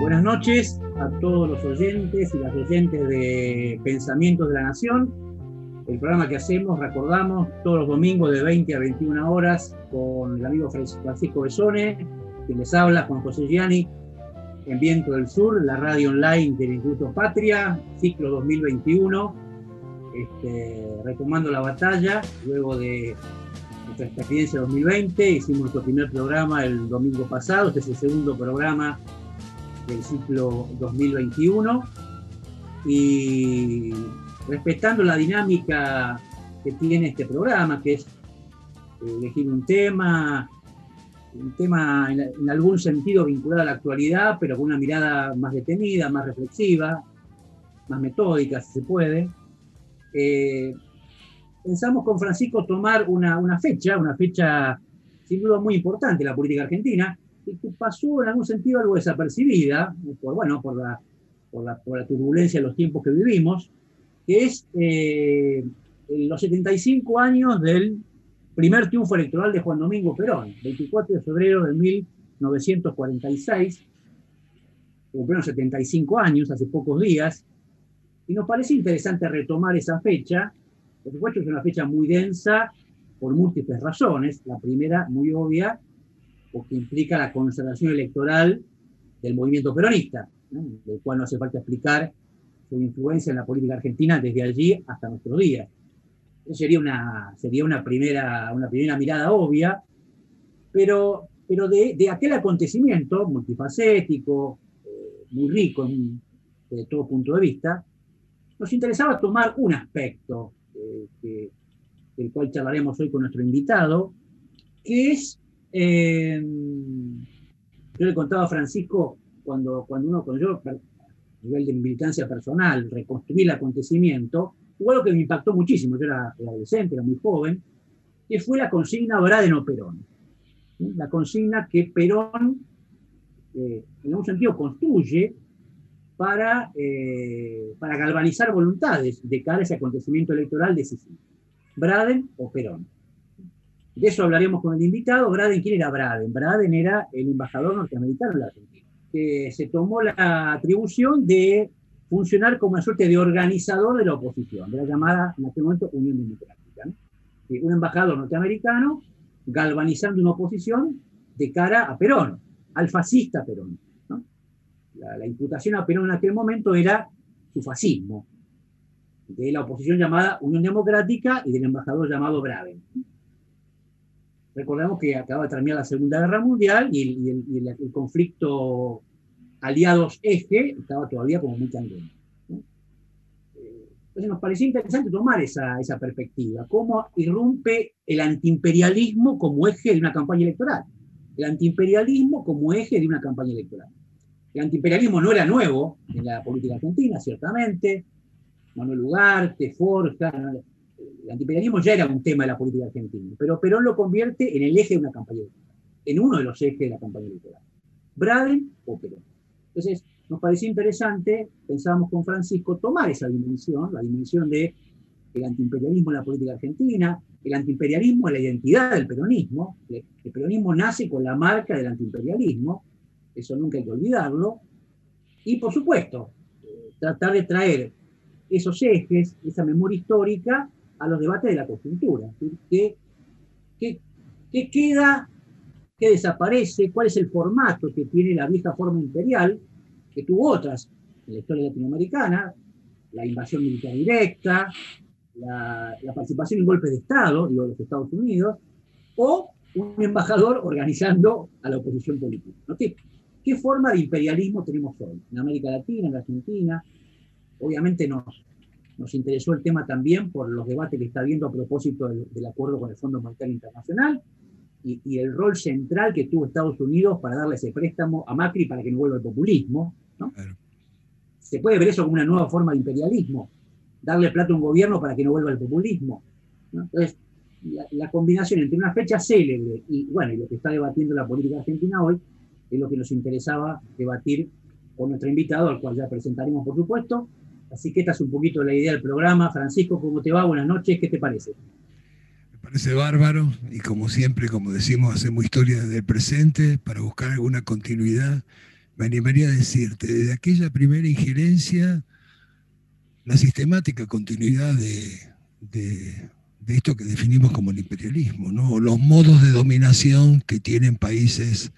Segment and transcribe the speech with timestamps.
[0.00, 5.12] Buenas noches a todos los oyentes y las oyentes de Pensamientos de la Nación.
[5.86, 10.46] El programa que hacemos, recordamos, todos los domingos de 20 a 21 horas con el
[10.46, 12.06] amigo Francisco Besone,
[12.46, 13.86] quien les habla, Juan José Gianni,
[14.64, 19.49] en Viento del Sur, la radio online del Instituto Patria, ciclo 2021,
[20.14, 23.16] este, retomando la batalla, luego de
[23.86, 28.98] nuestra experiencia 2020, hicimos nuestro primer programa el domingo pasado, este es el segundo programa
[29.86, 31.82] del ciclo 2021
[32.86, 33.92] y
[34.48, 36.20] respetando la dinámica
[36.64, 38.06] que tiene este programa, que es
[39.00, 40.48] elegir un tema,
[41.34, 46.08] un tema en, algún sentido vinculado a la actualidad, pero con una mirada más detenida,
[46.08, 47.02] más reflexiva,
[47.88, 49.30] más metódica, si se puede.
[50.12, 50.74] Eh,
[51.64, 54.80] pensamos con Francisco tomar una, una, fecha, una fecha
[55.24, 59.94] sin duda muy importante en la política argentina, que pasó en algún sentido algo desapercibida,
[60.20, 60.98] por, bueno, por la,
[61.50, 63.70] por la, por la turbulencia de los tiempos que vivimos,
[64.26, 65.64] que es eh,
[66.08, 67.98] los 75 años del
[68.54, 73.86] primer triunfo electoral de Juan Domingo Perón, 24 de febrero de 1946,
[75.12, 77.44] cumplieron 75 años, hace pocos días,
[78.30, 80.54] y nos parece interesante retomar esa fecha,
[81.02, 82.70] por supuesto es una fecha muy densa
[83.18, 85.80] por múltiples razones, la primera muy obvia
[86.52, 88.62] o que implica la conservación electoral
[89.20, 92.12] del movimiento peronista, del cual no hace falta explicar
[92.68, 95.68] su influencia en la política argentina desde allí hasta nuestros días.
[96.44, 99.82] Eso sería una, sería una, primera, una primera mirada obvia,
[100.70, 105.90] pero, pero de, de aquel acontecimiento multifacético, eh, muy rico
[106.70, 107.84] desde todo punto de vista,
[108.60, 111.50] nos interesaba tomar un aspecto eh,
[112.14, 114.12] del cual charlaremos hoy con nuestro invitado,
[114.84, 115.40] que es
[115.72, 116.42] eh,
[117.98, 120.76] yo le contaba a Francisco cuando, cuando uno, cuando yo, a
[121.42, 126.34] nivel de militancia personal, reconstruí el acontecimiento, hubo algo que me impactó muchísimo, yo era,
[126.38, 127.62] adolescente, era muy joven,
[128.28, 130.04] que fue la consigna Braden o Perón.
[130.78, 132.60] La consigna que Perón,
[133.54, 135.34] eh, en algún sentido, construye
[136.20, 141.16] para, eh, para galvanizar voluntades de cara a ese acontecimiento electoral decisivo.
[141.76, 142.86] Braden o Perón.
[143.94, 145.30] De eso hablaremos con el invitado.
[145.30, 146.30] Braden, ¿quién era Braden?
[146.30, 151.70] Braden era el embajador norteamericano la Argentina, que se tomó la atribución de
[152.10, 155.88] funcionar como una suerte de organizador de la oposición, de la llamada en aquel momento
[155.94, 156.86] Unión Democrática.
[157.48, 159.00] Un embajador norteamericano
[159.46, 161.00] galvanizando una oposición
[161.38, 162.38] de cara a Perón,
[162.74, 163.78] al fascista Perón.
[165.00, 167.08] La, imputación a Perón en aquel momento era
[167.54, 168.26] su fascismo,
[169.28, 172.82] de la oposición llamada Unión Democrática y del embajador llamado Braden.
[174.54, 179.02] Recordemos que acaba de terminar la Segunda Guerra Mundial y el, conflicto
[179.60, 182.12] aliados-eje estaba todavía como muy candente.
[182.48, 190.12] Entonces nos parecía interesante tomar esa perspectiva, cómo irrumpe el antiimperialismo como eje de una
[190.12, 190.84] campaña electoral.
[191.36, 193.88] El antiimperialismo como eje de una campaña electoral.
[194.52, 198.04] El antiimperialismo no era nuevo en la política argentina, ciertamente.
[198.74, 200.32] Manuel Ugarte, Forja,
[200.98, 204.62] el antiimperialismo ya era un tema de la política argentina, pero Perón lo convierte en
[204.62, 207.62] el eje de una campaña electoral, en uno de los ejes de la campaña electoral.
[208.16, 209.22] Braden o Perón.
[209.68, 214.74] Entonces, nos pareció interesante, pensábamos con Francisco, tomar esa dimensión, la dimensión de
[215.34, 219.76] el antiimperialismo en la política argentina, el antiimperialismo en la identidad del peronismo.
[219.88, 222.84] El peronismo nace con la marca del antiimperialismo,
[223.40, 224.60] eso nunca hay que olvidarlo.
[225.44, 226.30] Y por supuesto,
[226.98, 227.92] tratar de traer
[228.48, 232.28] esos ejes, esa memoria histórica, a los debates de la coyuntura.
[232.68, 232.96] ¿Qué,
[233.78, 235.28] qué, queda?
[235.98, 236.90] ¿Qué desaparece?
[236.92, 239.58] ¿Cuál es el formato que tiene la vieja forma imperial,
[240.14, 240.90] que tuvo otras
[241.26, 242.54] en la historia latinoamericana?
[243.12, 244.68] La invasión militar directa,
[245.34, 248.56] la, participación en golpes de Estado, digo, de los Estados Unidos,
[249.16, 252.74] o un embajador organizando a la oposición política.
[252.78, 252.94] ¿Qué,
[253.42, 255.20] ¿Qué, forma de imperialismo tenemos hoy?
[255.32, 256.84] En América Latina, en Argentina.
[257.58, 258.24] Obviamente nos,
[259.00, 262.78] nos interesó el tema también por los debates que está habiendo a propósito del, acuerdo
[262.78, 264.22] con el Fondo Monetario Internacional
[264.84, 268.82] y, el rol central que tuvo Estados Unidos para darle ese préstamo a Macri para
[268.82, 269.94] que no vuelva el populismo.
[271.38, 273.50] Se puede ver eso como una nueva forma de imperialismo,
[274.02, 276.22] darle plata a un gobierno para que no vuelva el populismo.
[276.72, 277.16] Entonces,
[277.92, 281.58] la, combinación entre una fecha célebre y, bueno, y lo que está debatiendo la política
[281.58, 282.20] argentina hoy
[282.70, 284.48] es lo que nos interesaba debatir
[284.96, 287.28] con nuestro invitado, al cual ya presentaremos, por supuesto,
[287.72, 289.50] Así que esta es un poquito la idea del programa.
[289.52, 290.44] Francisco, ¿cómo te va?
[290.44, 291.52] Buenas noches, ¿qué te parece?
[292.52, 297.62] Me parece bárbaro y como siempre, como decimos, hacemos historia del presente para buscar alguna
[297.62, 298.42] continuidad.
[298.96, 302.02] Me animaría a decirte, desde aquella primera injerencia,
[303.24, 306.30] la sistemática continuidad de,
[306.66, 308.78] esto que definimos como el imperialismo, ¿no?
[308.78, 311.72] los modos de dominación que tienen países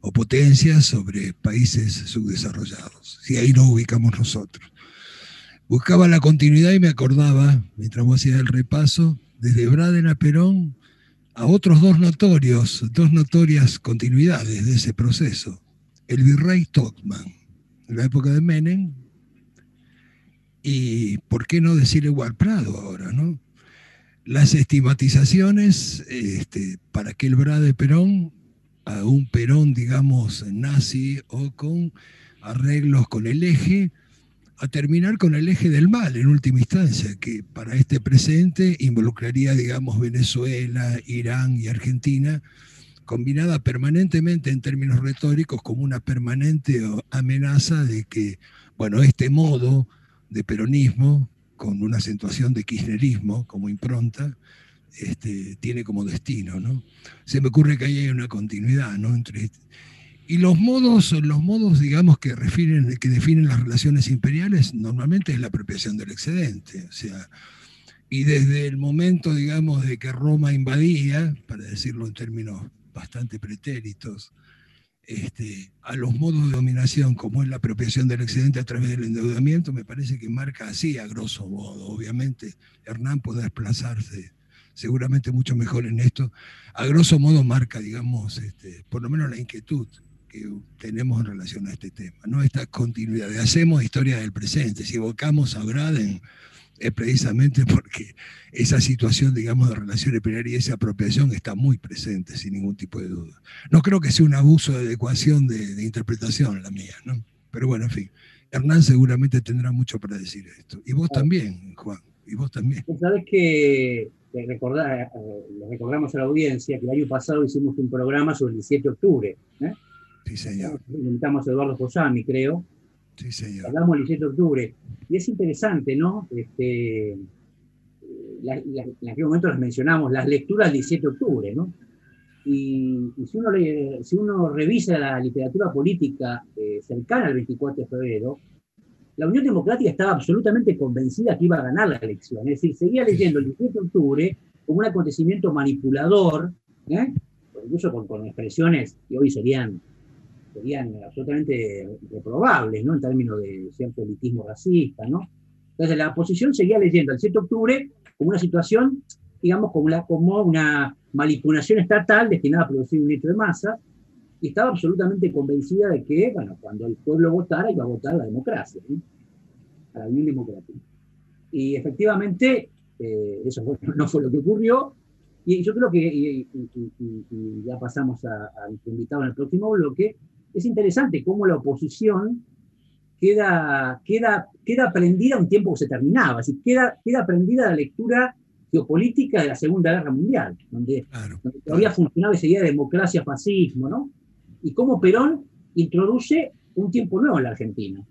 [0.00, 3.20] o potencias sobre países subdesarrollados.
[3.28, 4.70] Y ahí nos ubicamos nosotros.
[5.68, 10.76] Buscaba la continuidad y me acordaba, mientras vos hacías el repaso, desde Braden a Perón,
[11.34, 15.62] a otros dos notorios, dos notorias continuidades de ese proceso.
[16.08, 17.34] El virrey Tocman,
[17.88, 18.92] en la época de Menem,
[20.62, 23.40] y por qué no decir igual Prado ahora, ¿no?
[24.24, 28.32] Las estigmatizaciones este, para que el Brade Perón,
[28.84, 31.92] a un Perón, digamos, nazi o con
[32.42, 33.92] arreglos con el eje,
[34.58, 39.54] a terminar con el eje del mal en última instancia, que para este presente involucraría,
[39.54, 42.42] digamos, Venezuela, Irán y Argentina,
[43.06, 48.38] combinada permanentemente en términos retóricos como una permanente amenaza de que,
[48.76, 49.88] bueno, este modo
[50.28, 54.36] de peronismo, con una acentuación de kirchnerismo como impronta,
[54.98, 56.60] este, tiene como destino.
[56.60, 56.82] ¿no?
[57.24, 59.14] Se me ocurre que ahí hay una continuidad ¿no?
[59.14, 59.50] entre
[60.30, 65.40] y los modos, los modos digamos, que, refieren, que definen las relaciones imperiales normalmente es
[65.40, 66.86] la apropiación del excedente.
[66.88, 67.28] O sea,
[68.08, 72.62] y desde el momento, digamos, de que Roma invadía, para decirlo en términos
[72.94, 74.32] bastante pretéritos,
[75.02, 79.02] este, a los modos de dominación, como es la apropiación del excedente a través del
[79.02, 81.88] endeudamiento, me parece que marca así, a grosso modo.
[81.88, 82.54] Obviamente,
[82.84, 84.32] Hernán puede desplazarse
[84.80, 86.32] seguramente mucho mejor en esto.
[86.72, 89.86] A grosso modo marca, digamos, este, por lo menos la inquietud
[90.26, 90.48] que
[90.78, 92.42] tenemos en relación a este tema, ¿no?
[92.42, 94.84] Esta continuidad de hacemos historia del presente.
[94.84, 96.22] Si evocamos a Braden,
[96.78, 98.14] es precisamente porque
[98.52, 103.00] esa situación, digamos, de relación imperial y esa apropiación está muy presente, sin ningún tipo
[103.00, 103.42] de duda.
[103.70, 107.22] No creo que sea un abuso de adecuación de, interpretación la mía, ¿no?
[107.50, 108.10] Pero bueno, en fin,
[108.50, 110.80] Hernán seguramente tendrá mucho para decir esto.
[110.86, 112.84] Y vos también, Juan, y vos también.
[112.98, 117.90] Sabes que recordar, eh, le recordamos a la audiencia que el año pasado hicimos un
[117.90, 119.36] programa sobre el 17 de octubre.
[119.60, 119.72] ¿eh?
[120.24, 120.80] Sí, señor.
[120.88, 122.64] Invitamos a Eduardo Fosami, creo.
[123.16, 123.66] Sí, señor.
[123.66, 124.74] Hablamos el 17 de octubre.
[125.08, 126.28] Y es interesante, ¿no?
[126.30, 131.72] Este, en aquel momento las mencionamos, las lecturas del 17 de octubre, ¿no?
[132.44, 132.96] Y,
[133.26, 133.50] si, uno
[134.02, 138.38] si uno revisa la literatura política eh, cercana al 24 de febrero,
[139.16, 142.48] la Unión Democrática estaba absolutamente convencida que iba a ganar la elección.
[142.48, 146.52] Es decir, seguía leyendo el 17 de octubre como un acontecimiento manipulador,
[146.88, 147.12] ¿eh?
[147.64, 149.80] incluso con, con, expresiones que hoy serían
[150.52, 152.94] serían absolutamente reprobables, ¿no?
[152.94, 155.28] En términos de cierto elitismo racista, ¿no?
[155.72, 159.02] Entonces la oposición seguía leyendo el 7 de octubre como una situación,
[159.40, 163.78] digamos, como, la, como una manipulación estatal destinada a producir un hecho de masa,
[164.40, 168.24] y estaba absolutamente convencida de que, bueno, cuando el pueblo votara, iba a votar la
[168.24, 169.00] democracia, ¿no?
[169.94, 170.78] a la Unión Democrática.
[171.52, 173.62] Y efectivamente, eh, eso
[173.96, 174.94] no fue lo que ocurrió,
[175.44, 176.46] y yo creo que, y,
[177.64, 180.16] ya pasamos al invitado en el próximo bloque,
[180.52, 182.44] es interesante cómo la oposición
[183.20, 187.76] queda, queda, queda prendida a un tiempo que se terminaba, así queda, queda prendida la
[187.76, 188.36] lectura
[188.70, 191.06] geopolítica de la Segunda Guerra Mundial, donde,
[191.64, 194.10] todavía funcionaba esa idea de democracia, fascismo, ¿no?
[194.62, 198.04] Y cómo Perón introduce un tiempo nuevo en la Argentina,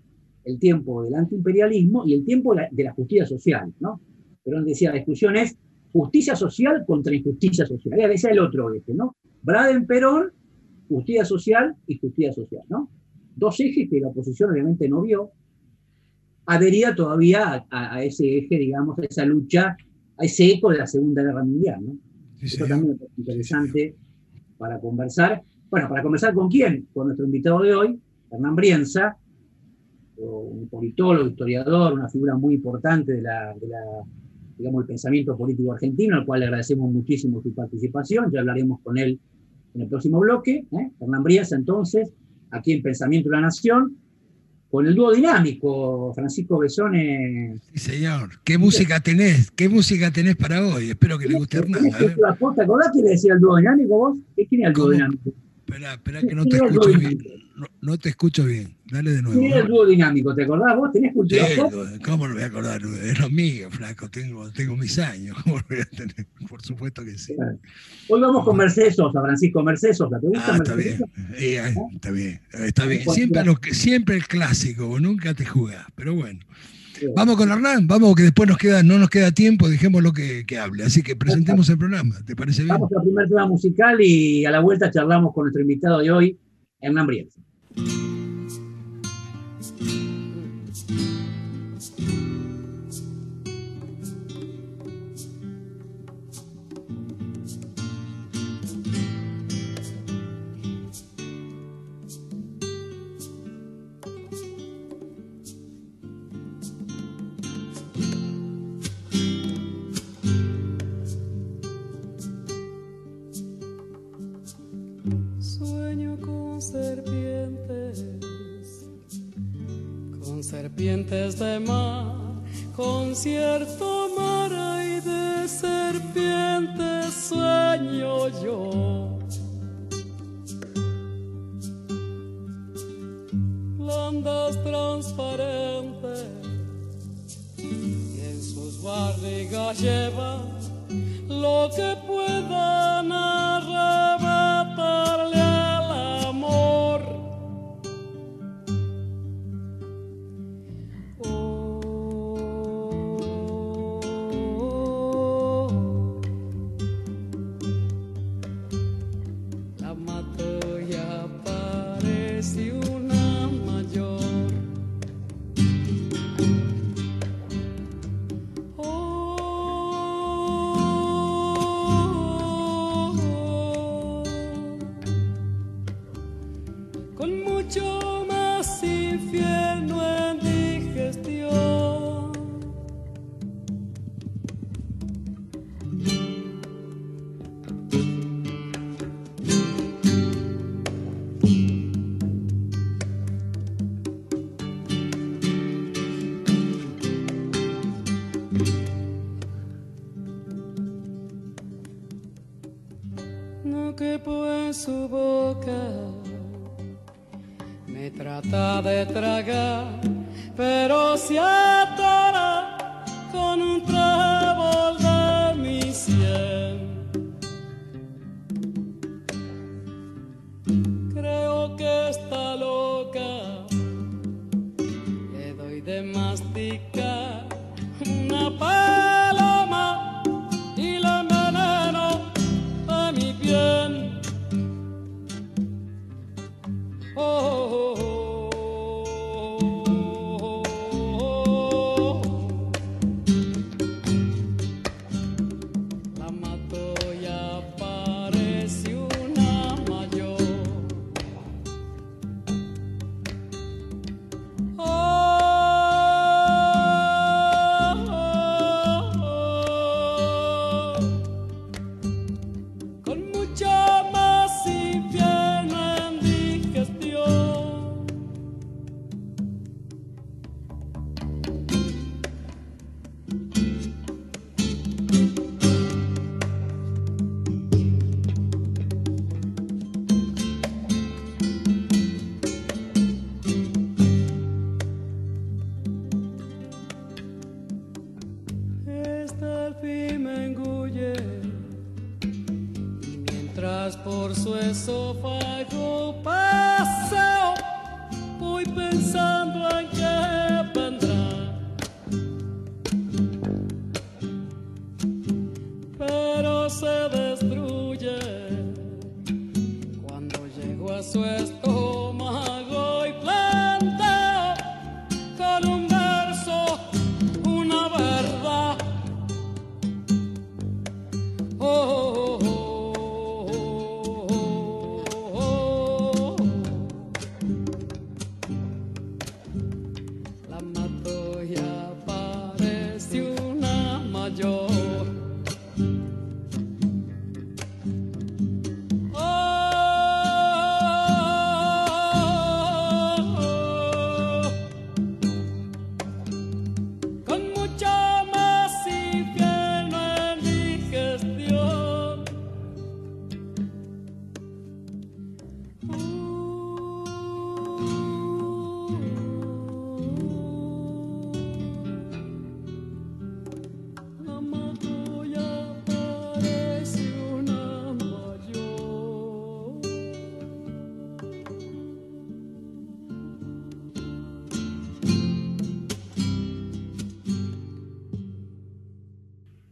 [0.44, 4.00] el tiempo del antiimperialismo y el tiempo de la, justicia social, ¿no?
[4.42, 5.56] Perón decía, la discusión es
[5.92, 8.10] justicia social contra injusticia social.
[8.10, 9.16] Es el otro eje, ¿no?
[9.42, 10.32] Braden Perón
[10.88, 12.90] justicia social y justicia social, ¿no?
[13.36, 15.30] Dos ejes que la oposición obviamente no vio,
[16.46, 19.76] adhería todavía a, ese eje, digamos, a esa lucha,
[20.18, 21.98] a ese eco de la Segunda Guerra Mundial, ¿no?
[22.42, 23.96] Eso también es interesante
[24.58, 25.42] para conversar.
[25.70, 26.88] Bueno, para conversar con quién?
[26.92, 28.00] Con nuestro invitado de hoy,
[28.30, 29.16] Hernán Brienza,
[30.16, 33.80] un politólogo, historiador, una figura muy importante de la, de la
[34.58, 38.98] digamos, el pensamiento político argentino, al cual le agradecemos muchísimo su participación, ya hablaremos con
[38.98, 39.18] él
[39.74, 40.66] en el próximo bloque.
[40.70, 40.90] ¿eh?
[41.00, 42.12] Hernán Brías, entonces,
[42.50, 43.96] aquí en Pensamiento de la Nación,
[44.70, 47.56] con el dúo dinámico, Francisco Besone.
[47.72, 48.30] Sí, señor.
[48.44, 49.50] ¿Qué música tenés?
[49.50, 50.90] ¿Qué música tenés para hoy?
[50.90, 51.82] Espero que le guste a Hernán.
[51.90, 54.18] ¿Te acordás que le decía el dúo dinámico vos?
[54.36, 55.32] ¿Quién era el dúo dinámico?
[55.70, 57.18] Espera, espera que no te escucho bien.
[57.80, 58.74] No, te escucho bien.
[58.90, 59.38] Dale de nuevo.
[59.38, 60.34] ¿Quién era el dúo dinámico?
[60.34, 60.90] ¿Te acordás vos?
[60.92, 61.46] ¿Tenés cultura
[62.04, 62.82] ¿Cómo no voy a acordar?
[62.82, 64.10] Es lo mío, flaco.
[64.10, 65.36] Tengo, tengo mis años.
[65.44, 66.26] ¿Cómo lo voy a tener?
[66.48, 67.36] Por supuesto que sí.
[68.08, 70.18] Hoy vamos con Mercedes Sosa, Francisco Mercedes Sosa.
[70.18, 71.04] ¿Te gusta ah, está bien.
[71.94, 72.40] está bien.
[72.52, 73.02] Está bien.
[73.10, 74.98] Siempre, lo que, siempre el clásico.
[74.98, 75.86] Nunca te jugás.
[75.94, 76.40] Pero bueno.
[77.14, 80.44] Vamos con Hernán, vamos que después nos queda, no nos queda tiempo, dejemos lo que,
[80.46, 80.84] que hable.
[80.84, 82.74] Así que presentemos el programa, ¿te parece bien?
[82.74, 86.38] Vamos al primer tema musical y a la vuelta charlamos con nuestro invitado de hoy,
[86.80, 87.40] Hernán Brienza.
[159.90, 160.49] amado.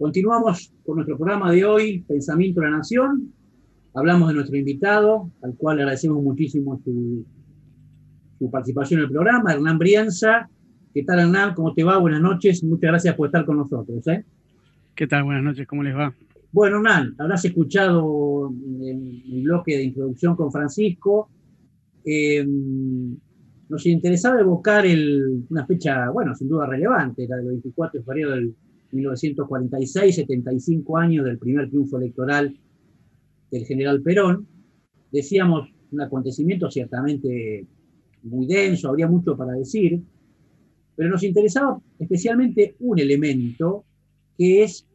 [0.08, 3.30] Continuamos con nuestro programa de hoy, Pensamiento de la Nación.
[3.92, 7.26] Hablamos de nuestro invitado, al cual agradecemos muchísimo su,
[8.50, 10.48] participación en el programa, Hernán Brianza.
[10.94, 11.52] ¿Qué tal, Hernán?
[11.52, 11.98] ¿Cómo te va?
[11.98, 12.64] Buenas noches.
[12.64, 14.06] Muchas gracias por estar con nosotros.
[14.06, 14.24] ¿eh?
[14.94, 15.24] ¿Qué tal?
[15.24, 15.66] Buenas noches.
[15.66, 16.14] ¿Cómo les va?
[16.52, 18.50] Bueno, Hernán, habrás escuchado
[18.80, 21.28] el, bloque de introducción con Francisco.
[22.02, 22.46] Eh,
[23.68, 24.86] nos interesaba evocar
[25.50, 28.54] una fecha, bueno, sin duda relevante, la del 24 de febrero del
[28.92, 32.56] 1946, 75 años del primer triunfo electoral
[33.50, 34.46] del general Perón.
[35.12, 37.66] Decíamos, un acontecimiento ciertamente
[38.22, 40.02] muy denso, habría mucho para decir,
[40.96, 43.84] pero nos interesaba especialmente un elemento
[44.36, 44.86] que es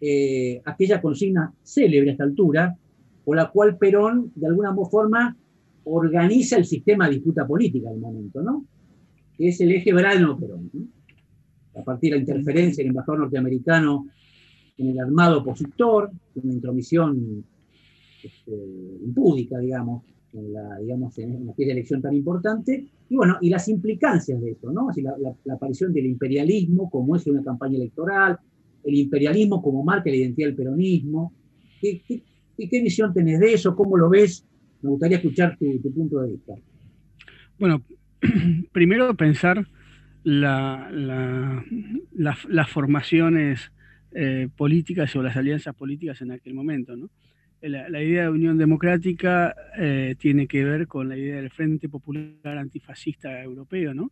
[0.00, 2.76] eh, aquella consigna célebre a esta altura,
[3.24, 5.36] por la cual Perón, de alguna forma,
[5.84, 8.64] organiza el sistema de disputa política del momento, ¿no?
[9.36, 10.70] Que es el eje Brano-Perón
[11.78, 14.08] a partir de la interferencia del embajador norteamericano
[14.76, 17.44] en el armado opositor, una intromisión
[18.22, 18.52] este,
[19.04, 24.52] impúdica, digamos, en la, digamos, en, elección tan importante, y bueno, y las implicancias de
[24.52, 24.90] eso, ¿no?
[24.90, 25.14] Así la,
[25.52, 28.38] aparición del imperialismo como es una campaña electoral,
[28.84, 31.32] el imperialismo como marca la identidad del peronismo.
[31.80, 33.74] ¿Qué, qué, visión tenés de eso?
[33.74, 34.44] ¿Cómo lo ves?
[34.82, 36.54] Me gustaría escuchar tu punto de vista.
[37.58, 37.82] Bueno,
[38.72, 39.66] primero pensar
[40.24, 40.90] la,
[42.12, 43.72] las formaciones
[44.12, 46.96] eh, políticas o las alianzas políticas en aquel momento.
[46.96, 47.10] ¿no?
[47.60, 52.56] La, idea de Unión Democrática eh, tiene que ver con la idea del Frente Popular
[52.58, 54.10] Antifascista Europeo, ¿no?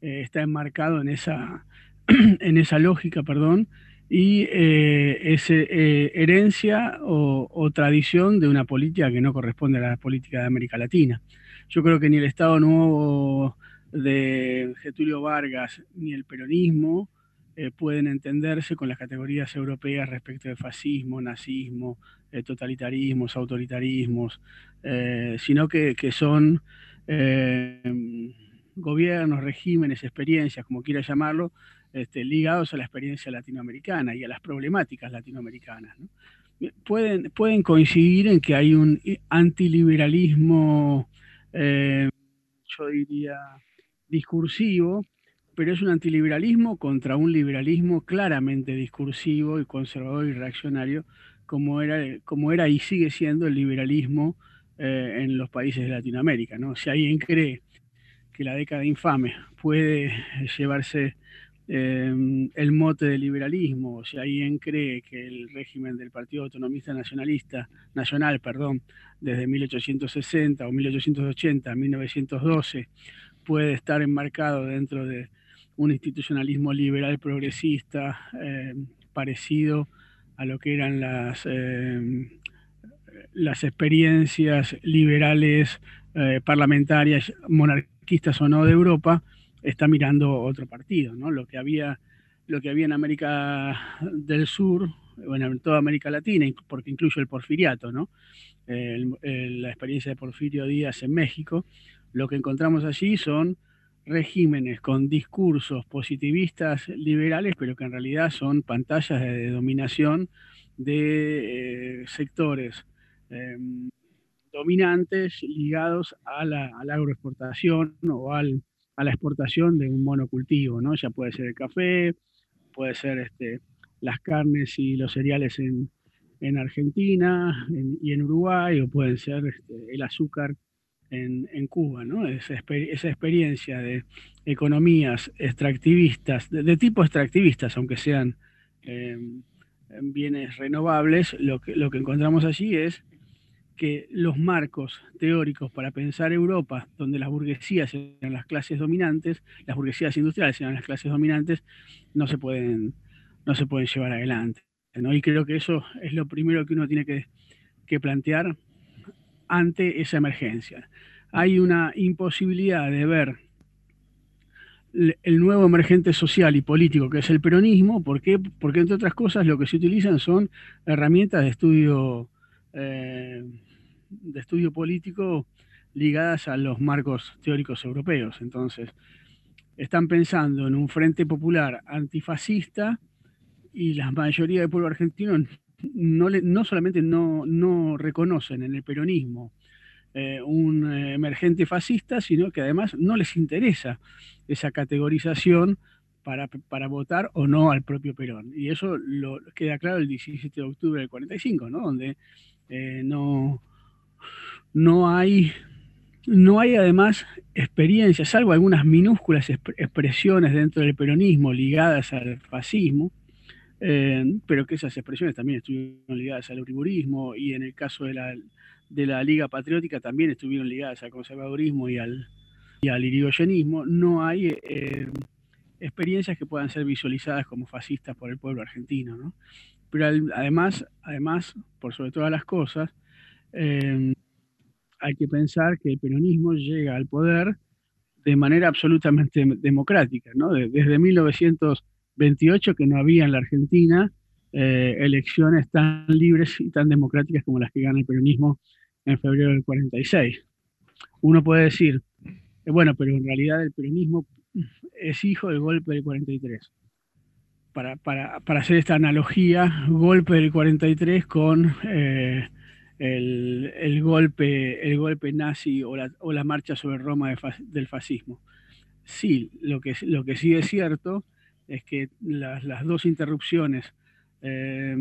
[0.00, 1.64] Eh, está enmarcado en esa,
[2.06, 3.68] en esa lógica, perdón,
[4.08, 10.40] y es herencia o, o, tradición de una política que no corresponde a la política
[10.40, 11.22] de América Latina.
[11.68, 13.56] Yo creo que ni el Estado Nuevo
[13.92, 17.08] de Getulio Vargas ni el peronismo
[17.54, 21.98] eh, pueden entenderse con las categorías europeas respecto de fascismo, nazismo,
[22.30, 24.40] eh, totalitarismos, autoritarismos,
[24.82, 26.62] eh, sino que, son
[28.74, 31.52] gobiernos, regímenes, experiencias, como quiera llamarlo,
[31.92, 35.94] este, ligados a la experiencia latinoamericana y a las problemáticas latinoamericanas.
[36.86, 41.10] Pueden, pueden coincidir en que hay un antiliberalismo,
[41.52, 43.36] yo diría,
[44.12, 45.04] discursivo,
[45.56, 51.04] pero es un antiliberalismo contra un liberalismo claramente discursivo y conservador y reaccionario,
[51.46, 54.36] como era, como era y sigue siendo el liberalismo
[54.78, 56.58] eh, en los países de Latinoamérica.
[56.58, 56.76] ¿no?
[56.76, 57.62] Si alguien cree
[58.32, 60.12] que la década infame puede
[60.56, 61.16] llevarse
[61.68, 66.92] eh, el mote del liberalismo, o si alguien cree que el régimen del Partido Autonomista
[66.92, 68.82] Nacionalista, Nacional, perdón,
[69.20, 72.88] desde 1860 o 1880 a 1912
[73.44, 75.28] puede estar enmarcado dentro de
[75.76, 78.74] un institucionalismo liberal progresista eh,
[79.12, 79.88] parecido
[80.36, 82.40] a lo que eran las, eh,
[83.32, 85.80] las experiencias liberales
[86.14, 89.22] eh, parlamentarias, monarquistas o no de Europa,
[89.62, 91.30] está mirando otro partido, ¿no?
[91.30, 92.00] Lo que había,
[92.46, 97.28] lo que había en América del Sur, bueno, en toda América Latina, porque incluye el
[97.28, 98.08] porfiriato, ¿no?
[98.64, 101.66] la experiencia de Porfirio Díaz en México,
[102.12, 103.56] lo que encontramos allí son
[104.04, 110.28] regímenes con discursos positivistas liberales, pero que en realidad son pantallas de, dominación
[110.76, 112.84] de eh, sectores
[113.30, 113.88] em,
[114.52, 120.94] dominantes ligados a la, agroexportación o a la exportación de un monocultivo, ¿no?
[120.94, 122.14] Ya puede ser el café,
[122.74, 123.60] puede ser este,
[124.00, 125.90] las carnes y los cereales en,
[126.58, 127.68] Argentina
[128.00, 130.56] y en Uruguay, o pueden ser este, el azúcar
[131.12, 132.26] en, Cuba, ¿no?
[132.26, 134.04] Esa, experiencia de
[134.46, 138.36] economías extractivistas, de, tipo extractivistas, aunque sean
[138.82, 139.42] em,
[140.00, 143.04] bienes renovables, lo que, encontramos allí es
[143.76, 149.76] que los marcos teóricos para pensar Europa, donde las burguesías eran las clases dominantes, las
[149.76, 151.62] burguesías industriales eran las clases dominantes,
[152.14, 152.94] no se pueden,
[153.44, 154.62] no se pueden llevar adelante.
[154.94, 158.56] Y creo que eso es lo primero que uno tiene que plantear
[159.52, 160.88] ante esa emergencia.
[161.30, 163.36] Hay una imposibilidad de ver
[164.94, 168.38] el nuevo emergente social y político que es el peronismo, ¿por qué?
[168.38, 170.50] Porque entre otras cosas lo que se utilizan son
[170.86, 172.30] herramientas de estudio,
[172.72, 173.44] eh,
[174.08, 175.46] de estudio político
[175.92, 178.38] ligadas a los marcos teóricos europeos.
[178.40, 178.88] Entonces,
[179.76, 182.98] están pensando en un frente popular antifascista
[183.74, 185.34] y la mayoría del pueblo argentino
[185.94, 189.52] no, no solamente no, no, reconocen en el peronismo
[190.14, 193.98] eh, un emergente fascista, sino que además no les interesa
[194.46, 195.78] esa categorización
[196.22, 198.52] para, para, votar o no al propio Perón.
[198.54, 201.80] Y eso lo queda claro el 17 de octubre del 45, ¿no?
[201.80, 202.16] donde
[202.68, 203.62] eh, no,
[204.72, 205.52] no, hay,
[206.26, 213.10] no hay además experiencias, salvo algunas minúsculas expresiones dentro del peronismo ligadas al fascismo,
[213.84, 218.14] eh, pero que esas expresiones también estuvieron ligadas al uriburismo y en el caso de
[218.14, 218.32] la,
[218.88, 222.28] de la Liga Patriótica también estuvieron ligadas al conservadurismo y al,
[222.80, 225.08] y al irigoyenismo, no hay eh,
[225.80, 229.16] experiencias que puedan ser visualizadas como fascistas por el pueblo argentino.
[229.16, 229.34] ¿no?
[229.90, 232.94] Pero además, además, por sobre todas las cosas,
[233.52, 234.14] eh,
[235.00, 237.56] hay que pensar que el peronismo llega al poder
[238.24, 240.30] de manera absolutamente democrática.
[240.36, 240.52] ¿no?
[240.52, 241.00] Desde
[242.16, 244.12] 1928 que no había en la Argentina
[244.52, 248.58] eh, elecciones tan libres y tan democráticas como las que gana el peronismo
[249.06, 250.44] en febrero del 46.
[251.22, 254.26] Uno puede decir, eh, bueno, pero en realidad el peronismo
[255.00, 256.70] es hijo del golpe del 43.
[257.72, 262.50] Para, para, para hacer esta analogía, golpe del 43 con eh,
[262.98, 268.40] el, el, golpe, el golpe nazi o la, o la marcha sobre Roma del fascismo.
[269.04, 271.24] Sí, lo que, lo que sí es cierto
[271.72, 273.94] es que las, las dos interrupciones
[274.42, 274.94] eh,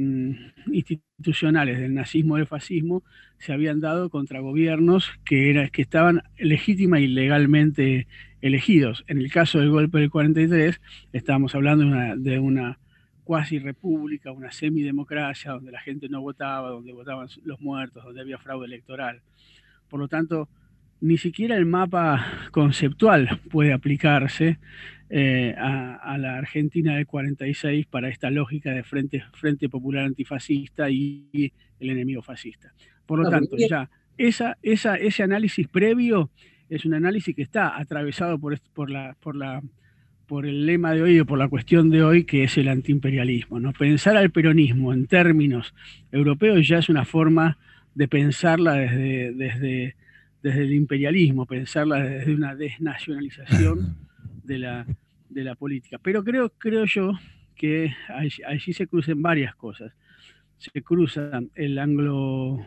[0.72, 3.04] institucionales del nazismo y del fascismo
[3.40, 8.08] se habían dado contra gobiernos que, era, que estaban legítima y legalmente
[8.42, 9.04] elegidos.
[9.08, 10.80] En el caso del golpe del 43,
[11.12, 12.80] estábamos hablando de una, de una
[13.26, 18.38] cuasi república, una semidemocracia, donde la gente no votaba, donde votaban los muertos, donde había
[18.38, 19.22] fraude electoral.
[19.90, 20.48] Por lo tanto,
[21.02, 24.60] ni siquiera el mapa conceptual puede aplicarse
[25.14, 31.52] eh, a, la Argentina del 46 para esta lógica de frente, frente popular antifascista y
[31.80, 32.74] el enemigo fascista.
[33.06, 36.32] Por lo tanto, ya esa, esa, ese análisis previo
[36.70, 39.62] es un análisis que está atravesado por, por, la, por, la,
[40.28, 43.60] por el lema de hoy o por la cuestión de hoy que es el antiimperialismo.
[43.60, 43.74] ¿no?
[43.74, 45.74] Pensar al peronismo en términos
[46.12, 47.58] europeos ya es una forma
[47.96, 49.96] de pensarla desde, desde
[50.42, 53.96] desde el imperialismo, pensarla desde una desnacionalización
[54.44, 54.86] de la,
[55.32, 55.98] de la política.
[56.02, 57.14] Pero creo, creo yo
[57.56, 59.94] que allí, se crucen varias cosas.
[60.58, 62.60] Se cruzan el anglo,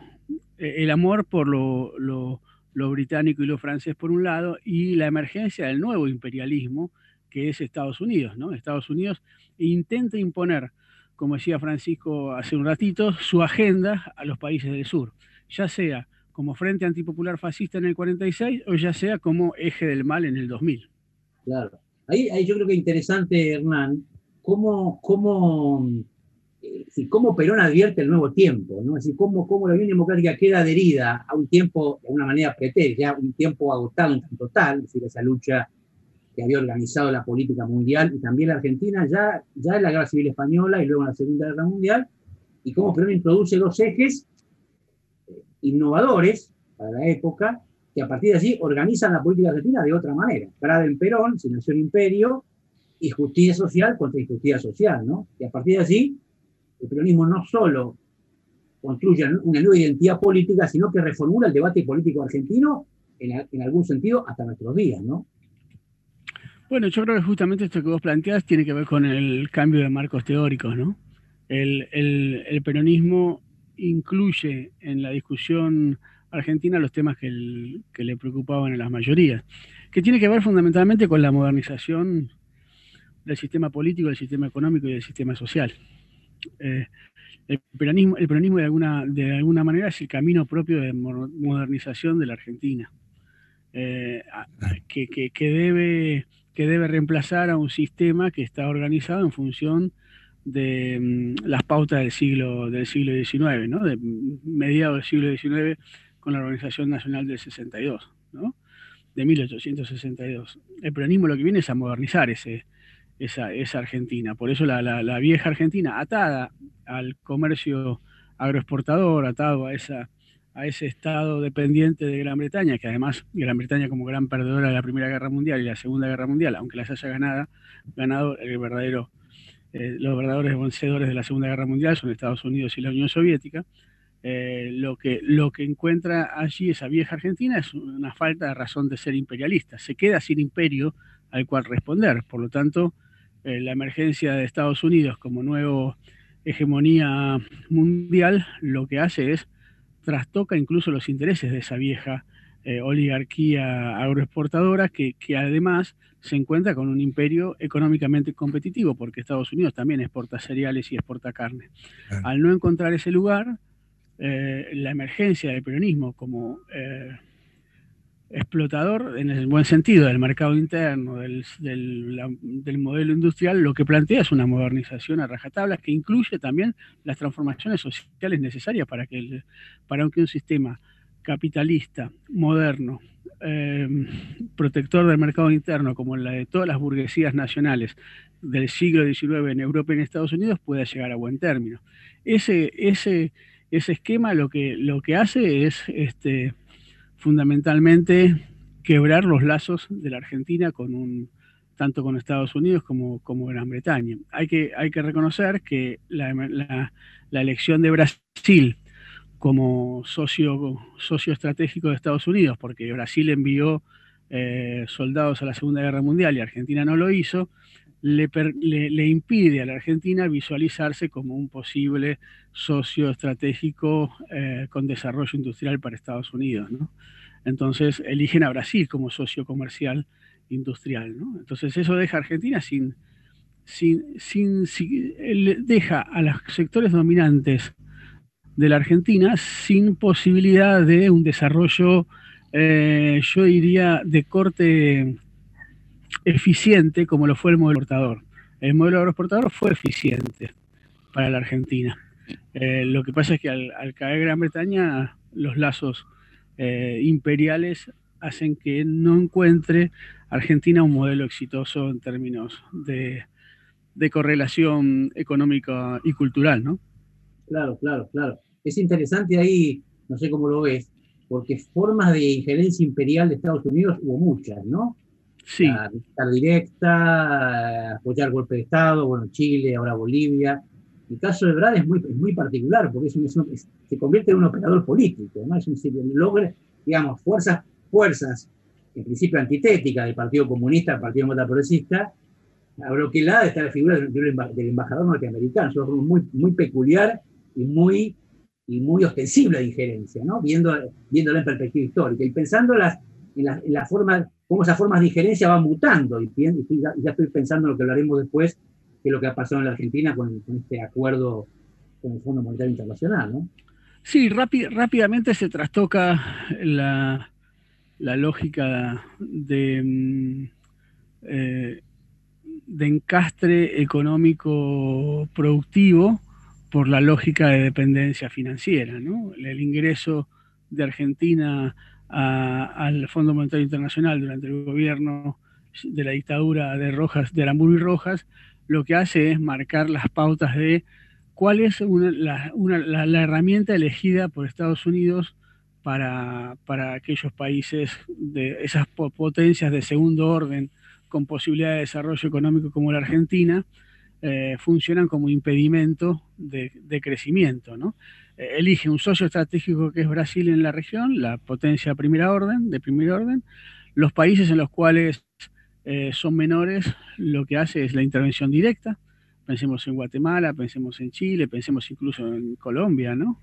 [0.57, 2.41] el amor por lo
[2.73, 6.91] británico y lo francés por un lado, y la emergencia del nuevo imperialismo,
[7.29, 8.37] que es Estados Unidos.
[8.37, 8.53] ¿no?
[8.53, 9.21] Estados Unidos
[9.57, 10.71] intenta imponer,
[11.15, 15.13] como decía Francisco hace un ratito, su agenda a los países del sur,
[15.49, 20.03] ya sea como Frente Antipopular Fascista en el 46 o ya sea como eje del
[20.03, 20.89] mal en el 2000.
[21.45, 21.79] Claro.
[22.07, 24.05] Ahí, ahí yo creo que es interesante, Hernán,
[24.41, 25.89] cómo, cómo,
[26.61, 28.97] eh, cómo Perón advierte el nuevo tiempo, ¿no?
[28.97, 32.55] Es decir, cómo, cómo la Unión Democrática queda adherida a un tiempo, de una manera
[32.55, 35.67] pretérita, ya un tiempo agotado en tanto tal, es decir, esa lucha
[36.35, 40.07] que había organizado la política mundial y también la Argentina, ya, ya en la Guerra
[40.07, 42.07] Civil Española y luego en la Segunda Guerra Mundial,
[42.63, 44.27] y cómo Perón introduce dos ejes
[45.61, 47.63] innovadores para la época,
[47.95, 50.49] que a partir de allí organizan la política argentina de otra manera.
[50.59, 52.43] Prada en Perón, nació imperio,
[52.99, 55.27] y justicia social contra injusticia social, ¿no?
[55.39, 56.17] Y a partir de allí,
[56.79, 57.97] el peronismo no solo
[58.81, 62.85] construye una nueva identidad política, sino que reformula el debate político argentino
[63.19, 65.25] en, en algún sentido hasta nuestros días, ¿no?
[66.69, 69.81] Bueno, yo creo que justamente esto que vos planteás tiene que ver con el cambio
[69.81, 70.97] de marcos teóricos, ¿no?
[71.47, 73.41] El, el peronismo
[73.77, 75.99] incluye en la discusión
[76.37, 79.43] argentina los temas que, le preocupaban a las mayorías,
[79.91, 82.31] que tiene que ver fundamentalmente con la modernización
[83.23, 85.73] del sistema político, del sistema económico y del sistema social.
[86.59, 86.87] Eh,
[87.47, 92.19] el peronismo, el peronismo de, alguna, de alguna manera es el camino propio de modernización
[92.19, 92.91] de la Argentina,
[93.73, 94.23] eh,
[94.87, 99.93] que, que, debe, que debe reemplazar a un sistema que está organizado en función
[100.45, 103.83] de mm, las pautas del siglo, del siglo XIX, ¿no?
[103.83, 103.97] de
[104.43, 105.79] mediados del siglo XIX
[106.25, 108.55] con la Organización Nacional del 62, ¿no?
[109.13, 110.57] de 1862.
[110.81, 112.65] El peronismo lo que viene es a modernizar ese,
[113.19, 114.33] esa, esa Argentina.
[114.33, 116.49] Por eso la, la, vieja Argentina, atada
[116.87, 118.01] al comercio
[118.39, 120.09] agroexportador, atado a, esa,
[120.55, 124.73] a ese estado dependiente de Gran Bretaña, que además Gran Bretaña como gran perdedora de
[124.73, 127.47] la Primera Guerra Mundial y la Segunda Guerra Mundial, aunque las haya ganado,
[127.95, 129.11] ganado el verdadero
[129.73, 133.09] eh, los verdaderos vencedores de la Segunda Guerra Mundial son Estados Unidos y la Unión
[133.09, 133.63] Soviética,
[134.27, 138.89] eh, lo, que, lo que encuentra allí esa vieja Argentina es una falta de razón
[138.89, 139.77] de ser imperialista.
[139.77, 140.95] Se queda sin imperio
[141.29, 142.23] al cual responder.
[142.27, 142.95] Por lo tanto,
[143.43, 145.95] eh, la emergencia de Estados Unidos como nuevo
[146.43, 147.37] hegemonía
[147.69, 149.47] mundial lo que hace es
[150.03, 152.25] trastoca incluso los intereses de esa vieja
[152.63, 159.53] eh, oligarquía agroexportadora que, que, además se encuentra con un imperio económicamente competitivo, porque Estados
[159.53, 161.69] Unidos también exporta cereales y exporta carne.
[162.23, 163.59] Al no encontrar ese lugar,
[164.17, 167.11] eh, la emergencia del peronismo como eh,
[168.29, 174.21] explotador, en el buen sentido, del mercado interno, del, del, modelo industrial, lo que plantea
[174.21, 179.43] es una modernización a rajatabla que incluye también las transformaciones sociales necesarias para que,
[179.87, 180.79] para que un sistema
[181.21, 182.99] capitalista, moderno,
[183.41, 183.87] eh,
[184.55, 187.95] protector del mercado interno, como la de todas las burguesías nacionales
[188.41, 191.79] del siglo XIX en Europa y en Estados Unidos, pueda llegar a buen término.
[192.23, 193.33] Ese, ese,
[193.77, 196.53] ese esquema lo que, lo que hace es este,
[197.17, 198.47] fundamentalmente
[198.83, 201.29] quebrar los lazos de la Argentina con un,
[201.75, 204.17] tanto con Estados Unidos como, como Gran Bretaña.
[204.31, 206.91] Hay que, hay que reconocer que la,
[207.31, 208.77] la elección de Brasil
[209.37, 213.83] como socio, socio estratégico de Estados Unidos, porque Brasil envió
[214.29, 217.49] eh, soldados a la Segunda Guerra Mundial y Argentina no lo hizo,
[218.05, 222.19] le, impide a la Argentina visualizarse como un posible
[222.53, 226.69] socio estratégico eh, con desarrollo industrial para Estados Unidos.
[227.45, 230.05] Entonces eligen a Brasil como socio comercial
[230.49, 231.15] industrial.
[231.39, 232.93] Entonces eso deja a Argentina sin,
[233.63, 237.73] sin, sin, sin, deja a los sectores dominantes
[238.55, 242.05] de la Argentina sin posibilidad de un desarrollo,
[242.53, 245.17] eh, yo diría, de corte
[246.23, 248.21] eficiente como lo fue el modelo exportador.
[248.61, 250.51] El modelo agroexportador fue eficiente
[251.13, 251.97] para la Argentina.
[252.53, 256.07] Eh, lo que pasa es que al, caer Gran Bretaña, los lazos
[256.57, 259.91] eh, imperiales hacen que no encuentre
[260.29, 263.25] Argentina un modelo exitoso en términos de,
[263.93, 266.79] de correlación económica y cultural, ¿no?
[267.47, 270.91] Claro, claro, claro es interesante ahí, no sé cómo lo ves,
[271.29, 274.97] porque formas de injerencia imperial de Estados Unidos hubo muchas, ¿no?
[275.45, 275.67] Sí.
[275.67, 280.61] La directa, apoyar golpe de Estado, bueno, Chile, ahora Bolivia.
[281.09, 284.45] El caso de Brad es muy, muy particular porque es un, se convierte en un
[284.45, 285.55] operador político, ¿no?
[285.55, 285.75] Es un
[286.15, 286.51] logra,
[286.83, 288.49] digamos, fuerzas, fuerzas,
[288.95, 292.13] en principio antitéticas del Partido Comunista, del Partido Demócrata Progresista,
[292.83, 297.21] a bloqueada está la figura del, embajador norteamericano, es muy, muy peculiar
[297.55, 298.15] y muy
[298.67, 300.41] y muy ostensible de injerencia, ¿no?
[300.41, 300.73] Viendo,
[301.11, 302.73] viéndola en perspectiva histórica y pensando
[303.35, 306.21] en, en, la, forma, cómo esas formas de injerencia van mutando.
[306.21, 308.55] Y, ya, estoy pensando en lo que hablaremos después,
[309.01, 311.47] que es lo que ha pasado en la Argentina con, este acuerdo
[312.01, 313.33] con el Fondo Monetario Internacional.
[314.03, 316.21] Sí, rápidamente se trastoca
[316.61, 317.31] la,
[317.97, 320.43] la lógica de, mm,
[321.23, 321.81] eh,
[322.67, 326.21] de encastre económico productivo
[326.71, 328.99] por la lógica de dependencia financiera.
[328.99, 329.33] ¿no?
[329.37, 330.27] El ingreso
[330.69, 331.75] de Argentina
[332.09, 335.37] al Fondo Monetario Internacional durante el gobierno
[335.83, 338.25] de la dictadura de Rojas, de Aramburu y Rojas,
[338.67, 340.85] lo que hace es marcar las pautas de
[341.33, 342.51] cuál es la,
[343.23, 345.35] herramienta elegida por Estados Unidos
[345.83, 350.71] para, para, aquellos países de esas potencias de segundo orden
[351.07, 353.65] con posibilidad de desarrollo económico como la Argentina,
[354.21, 357.77] eh, funcionan como impedimento de, crecimiento.
[357.77, 357.95] ¿no?
[358.37, 362.31] Eh, elige un socio estratégico que es Brasil en la región, la potencia de primera
[362.31, 363.43] orden, de primer orden.
[363.93, 365.25] Los países en los cuales
[365.85, 368.99] eh, son menores, lo que hace es la intervención directa.
[369.45, 373.41] Pensemos en Guatemala, pensemos en Chile, pensemos incluso en Colombia, ¿no?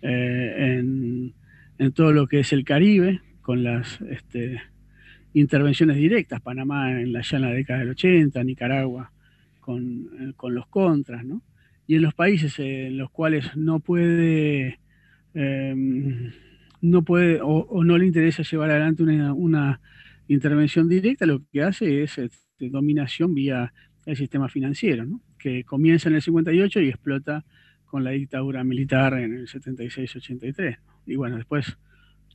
[0.00, 1.34] en,
[1.94, 4.60] todo lo que es el Caribe, con las este,
[5.34, 9.12] intervenciones directas, Panamá en la, ya en la década del 80, Nicaragua
[9.68, 11.42] eh, con, los contras, ¿no?
[11.92, 14.78] Y en los países en los cuales no puede,
[15.34, 16.32] em,
[16.80, 19.78] no puede o, no le interesa llevar adelante una,
[20.26, 23.74] intervención directa, lo que hace es este, dominación vía
[24.06, 25.04] el sistema financiero,
[25.38, 27.44] que comienza en el 58 y explota
[27.84, 30.78] con la dictadura militar en el 76-83.
[31.04, 31.76] Y bueno, después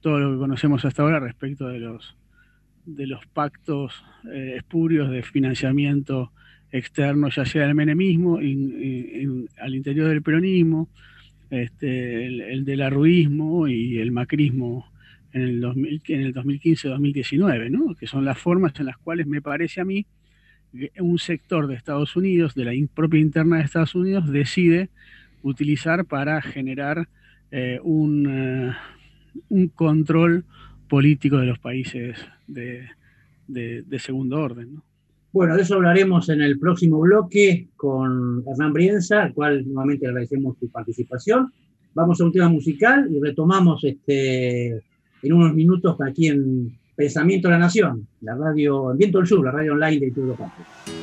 [0.01, 2.15] todo lo que conocemos hasta ahora respecto de los,
[2.85, 6.31] de los pactos eh, espurios de financiamiento
[6.71, 10.89] externo, ya sea el menemismo, al interior del peronismo,
[11.49, 14.85] este, el, del arruismo y el macrismo
[15.31, 17.95] en el, el 2015-2019, ¿no?
[17.95, 20.05] que son las formas en las cuales me parece a mí
[20.99, 24.89] un sector de Estados Unidos, de la propia interna de Estados Unidos, decide
[25.41, 27.07] utilizar para generar
[27.51, 28.73] eh, un, eh,
[29.49, 30.45] un, control
[30.89, 32.89] político de los países de,
[33.47, 34.81] de, segundo orden.
[35.37, 40.57] Bueno, de eso hablaremos en el próximo bloque con Hernán Brienza, al cual nuevamente agradecemos
[40.59, 41.53] su participación.
[41.93, 44.69] Vamos a un tema musical y retomamos este,
[45.21, 49.45] en unos minutos aquí en Pensamiento de la Nación, la radio, en Viento del Sur,
[49.45, 50.96] la radio online de Instituto Patria.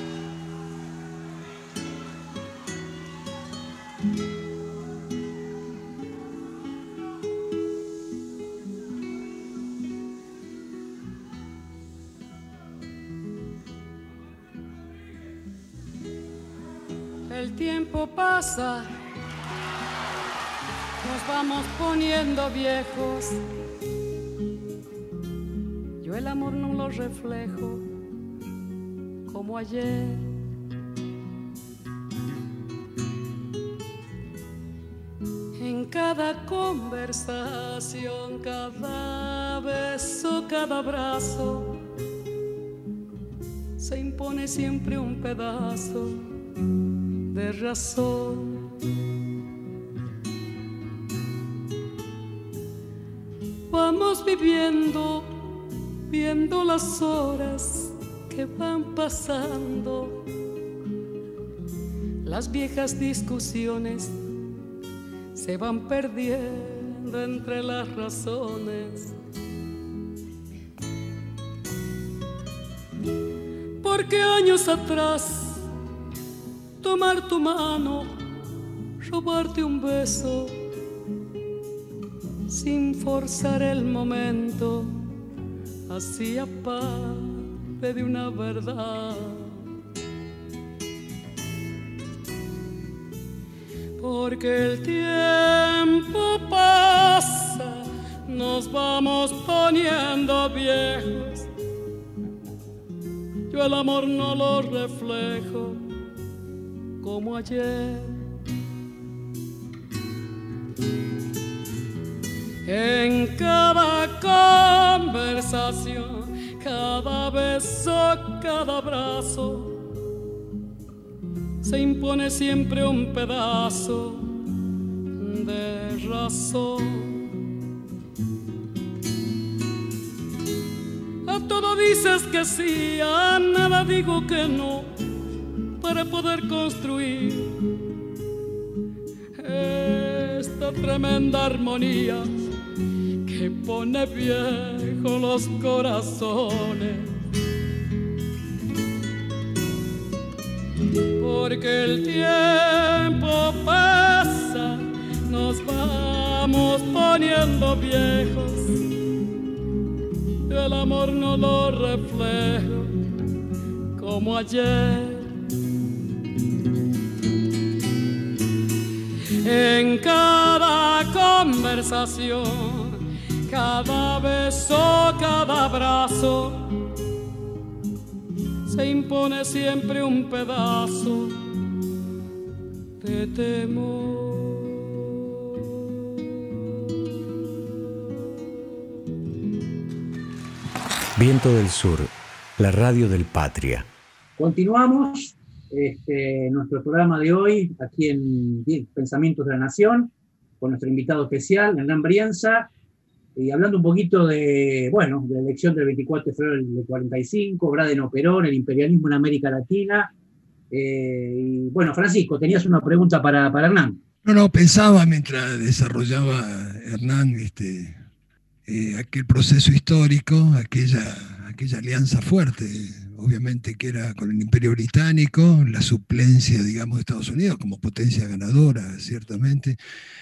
[17.44, 18.84] El tiempo pasa,
[21.06, 23.32] nos vamos poniendo viejos
[26.16, 27.78] el amor no lo reflejo
[29.30, 30.16] como ayer.
[35.60, 41.76] En cada conversación, cada beso, cada abrazo,
[43.76, 46.08] se impone siempre un pedazo
[47.34, 48.70] de razón.
[53.70, 55.22] Vamos viviendo
[56.10, 57.92] viendo las horas
[58.28, 60.24] que van pasando,
[62.24, 64.08] las viejas discusiones
[65.34, 69.12] se van perdiendo entre las razones.
[73.82, 75.43] Porque años atrás,
[76.84, 78.04] tomar tu mano,
[79.10, 80.46] robarte un beso,
[82.46, 84.84] sin forzar el momento,
[85.90, 89.16] hacía parte de una verdad.
[94.02, 97.82] Porque el tiempo pasa,
[98.28, 101.48] nos vamos poniendo viejos.
[103.50, 105.83] Yo el amor no lo reflejo
[107.04, 108.00] como ayer.
[112.66, 114.08] En cada
[114.98, 116.24] conversación,
[116.64, 117.92] cada beso,
[118.40, 119.70] cada abrazo,
[121.60, 124.18] se impone siempre un pedazo
[125.44, 127.04] de razón.
[131.26, 134.84] A todo dices que sí, a nada digo que no,
[135.84, 137.34] para poder construir
[139.36, 142.22] esta tremenda armonía
[143.26, 147.00] que pone viejo los corazones.
[151.22, 154.78] Porque el tiempo pasa,
[155.28, 158.52] nos vamos poniendo viejos.
[160.48, 162.86] El amor no lo reflejo
[164.00, 165.13] como ayer.
[169.44, 172.84] En cada conversación
[173.54, 176.52] cada beso, cada abrazo,
[178.66, 181.28] se impone siempre un pedazo
[183.04, 184.24] de temor.
[191.16, 192.00] Viento del Sur,
[192.58, 193.86] la radio del Patria.
[194.36, 195.36] Continuamos
[195.76, 200.10] este, nuestro programa de hoy aquí en Pensamientos de la Nación
[200.58, 202.70] con nuestro invitado especial, Hernán Brianza,
[203.36, 207.70] y hablando un poquito de, bueno, de la elección del 24 de febrero del 45,
[207.70, 210.14] Braden Perón, el imperialismo en América Latina.
[210.70, 214.00] Eh, y bueno, Francisco, tenías una pregunta para, para, Hernán.
[214.22, 216.42] No, no, pensaba mientras desarrollaba
[216.86, 217.94] Hernán este,
[218.66, 221.02] eh, aquel proceso histórico, aquella,
[221.46, 222.64] aquella alianza fuerte
[223.18, 228.26] obviamente que era con el Imperio Británico, la suplencia, digamos, de Estados Unidos como potencia
[228.26, 229.76] ganadora, ciertamente.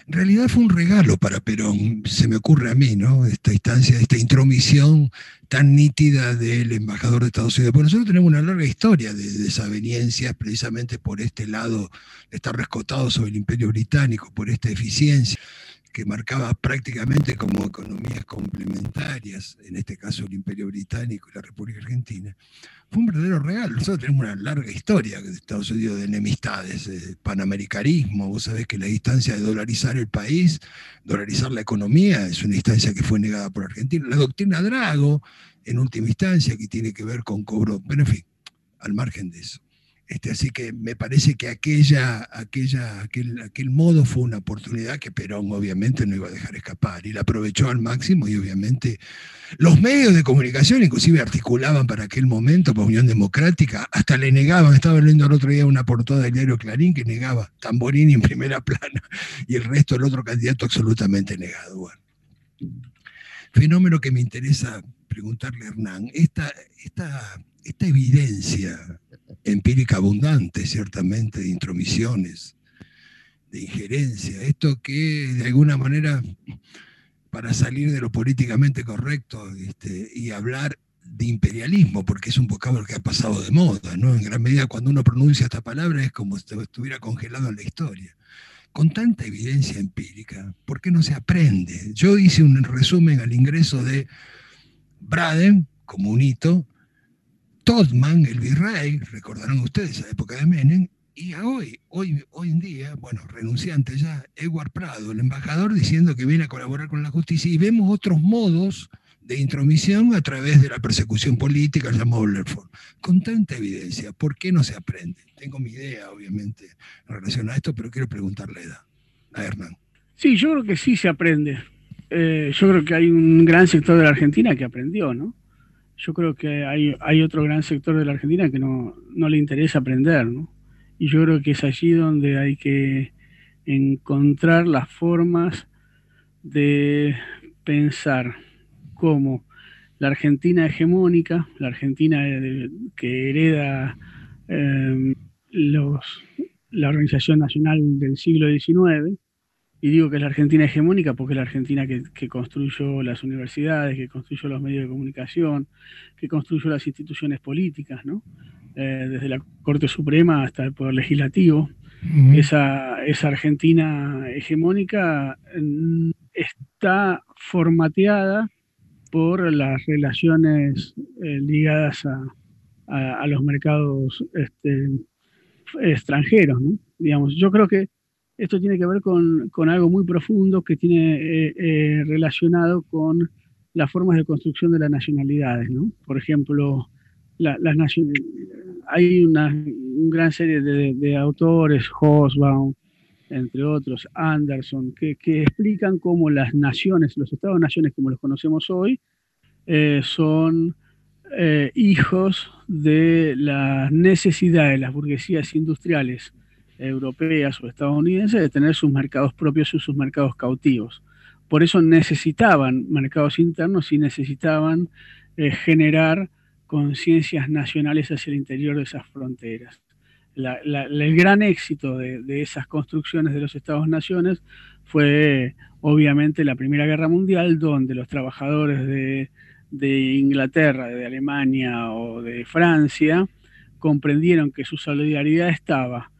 [0.07, 3.27] En realidad fue un regalo para Perón, se me ocurre a mí, ¿no?
[3.27, 5.11] Esta instancia, esta intromisión
[5.49, 7.73] tan nítida del embajador de Estados Unidos.
[7.73, 11.91] Bueno, nosotros tenemos una larga historia de desavenencias precisamente por este lado,
[12.31, 15.39] estar rescotado sobre el Imperio Británico, por esta eficiencia
[15.93, 21.81] que marcaba prácticamente como economías complementarias, en este caso el Imperio Británico y la República
[21.81, 22.35] Argentina,
[22.91, 23.75] fue un verdadero regalo.
[23.75, 28.29] Nosotros tenemos una larga historia de Estados Unidos de enemistades, de panamericanismo.
[28.29, 30.61] Vos sabés que la distancia de dolarizar el país,
[31.05, 34.07] dolarizar la economía, es una instancia que fue negada por Argentina.
[34.09, 35.23] La doctrina Drago,
[35.65, 38.25] en última instancia, que tiene que ver con cobro, pero en fin,
[38.79, 39.61] al margen de eso.
[40.09, 45.51] Este, así que me parece que aquella, aquella, aquel, modo fue una oportunidad que Perón
[45.53, 48.99] obviamente no iba a dejar escapar y la aprovechó al máximo y obviamente
[49.59, 54.75] los medios de comunicación inclusive articulaban para aquel momento, para Unión Democrática, hasta le negaban,
[54.75, 58.61] estaba leyendo el otro día una portada del diario Clarín que negaba Tamborini en primera
[58.61, 59.03] plana
[59.49, 61.91] y el resto del otro candidato absolutamente negado.
[63.53, 66.53] fenómeno que me interesa preguntarle a Hernán, esta,
[66.85, 69.01] esta, esta evidencia
[69.45, 72.57] empírica abundante, ciertamente, de intromisiones,
[73.51, 76.23] de injerencia, esto que de alguna manera,
[77.31, 82.85] para salir de lo políticamente correcto este, y hablar de imperialismo, porque es un vocablo
[82.85, 84.15] que ha pasado de moda, ¿no?
[84.15, 87.63] En gran medida cuando uno pronuncia esta palabra es como si estuviera congelado en la
[87.63, 88.17] historia.
[88.73, 91.93] Con tanta evidencia empírica, ¿por qué no se aprende?
[91.93, 94.07] Yo hice un resumen al ingreso de
[95.01, 96.67] Braden, como un hito,
[97.65, 102.95] Todman, el virrey, recordarán ustedes esa época de Menem, y hoy, hoy, hoy en día,
[102.95, 107.51] bueno, renunciante ya, Edward Prado, el embajador, diciendo que viene a colaborar con la justicia,
[107.51, 108.91] y vemos otros modos
[109.21, 112.69] de intromisión a través de la persecución política llamado Lerford.
[113.01, 115.21] Con tanta evidencia, ¿por qué no se aprende?
[115.37, 116.65] Tengo mi idea, obviamente,
[117.09, 118.63] en relación a esto, pero quiero preguntarle
[119.35, 119.77] a Hernán.
[120.17, 121.59] Sí, yo creo que sí se aprende.
[122.11, 125.35] Eh, yo creo que hay un gran sector de la Argentina que aprendió, ¿no?
[125.97, 129.39] Yo creo que hay, hay otro gran sector de la Argentina que no, no le
[129.39, 130.53] interesa aprender, ¿no?
[130.99, 133.13] Y yo creo que es allí donde hay que
[133.67, 135.69] encontrar las formas
[136.43, 137.15] de
[137.65, 138.35] pensar
[138.95, 139.45] como
[139.99, 142.19] la Argentina hegemónica, la Argentina
[142.97, 143.97] que hereda
[144.49, 145.15] em,
[145.51, 146.05] los,
[146.71, 149.19] la Organización Nacional del siglo XIX,
[149.85, 153.97] y digo que es la Argentina hegemónica porque es la Argentina que, construyó las universidades,
[153.97, 155.67] que construyó los medios de comunicación,
[156.17, 158.23] que construyó las instituciones políticas, ¿no?
[158.77, 161.69] Eh, desde la Corte Suprema hasta el Poder Legislativo.
[162.33, 168.49] esa, esa Argentina hegemónica mm, está formateada
[169.11, 174.91] por las relaciones eh, ligadas a, los mercados este,
[175.81, 176.61] extranjeros.
[176.61, 176.79] ¿no?
[176.99, 177.89] Digamos, yo creo que
[178.43, 183.31] esto tiene que ver con, algo muy profundo que tiene eh, eh, relacionado con
[183.73, 185.71] las formas de construcción de las nacionalidades.
[185.71, 185.93] ¿no?
[186.05, 186.89] Por ejemplo,
[188.89, 189.55] hay una,
[190.09, 192.75] gran serie de, autores, Hosbaum,
[193.31, 198.99] entre otros, Anderson, que, explican cómo las naciones, los estados-naciones como los conocemos hoy,
[199.67, 200.75] eh, son
[201.75, 206.35] hijos de las necesidades de las burguesías industriales
[206.83, 211.03] europeas o estadounidenses de tener sus mercados propios y sus mercados cautivos.
[211.49, 214.89] Por eso necesitaban mercados internos y necesitaban
[215.37, 216.31] eh, generar
[216.67, 219.83] conciencias nacionales hacia el interior de esas fronteras
[220.35, 224.43] el gran éxito de, esas construcciones de los Estados-naciones
[224.85, 229.31] fue obviamente la Primera Guerra Mundial, donde los trabajadores de,
[230.19, 233.27] Inglaterra, de Alemania o de Francia
[233.79, 236.12] comprendieron que su solidaridad estaba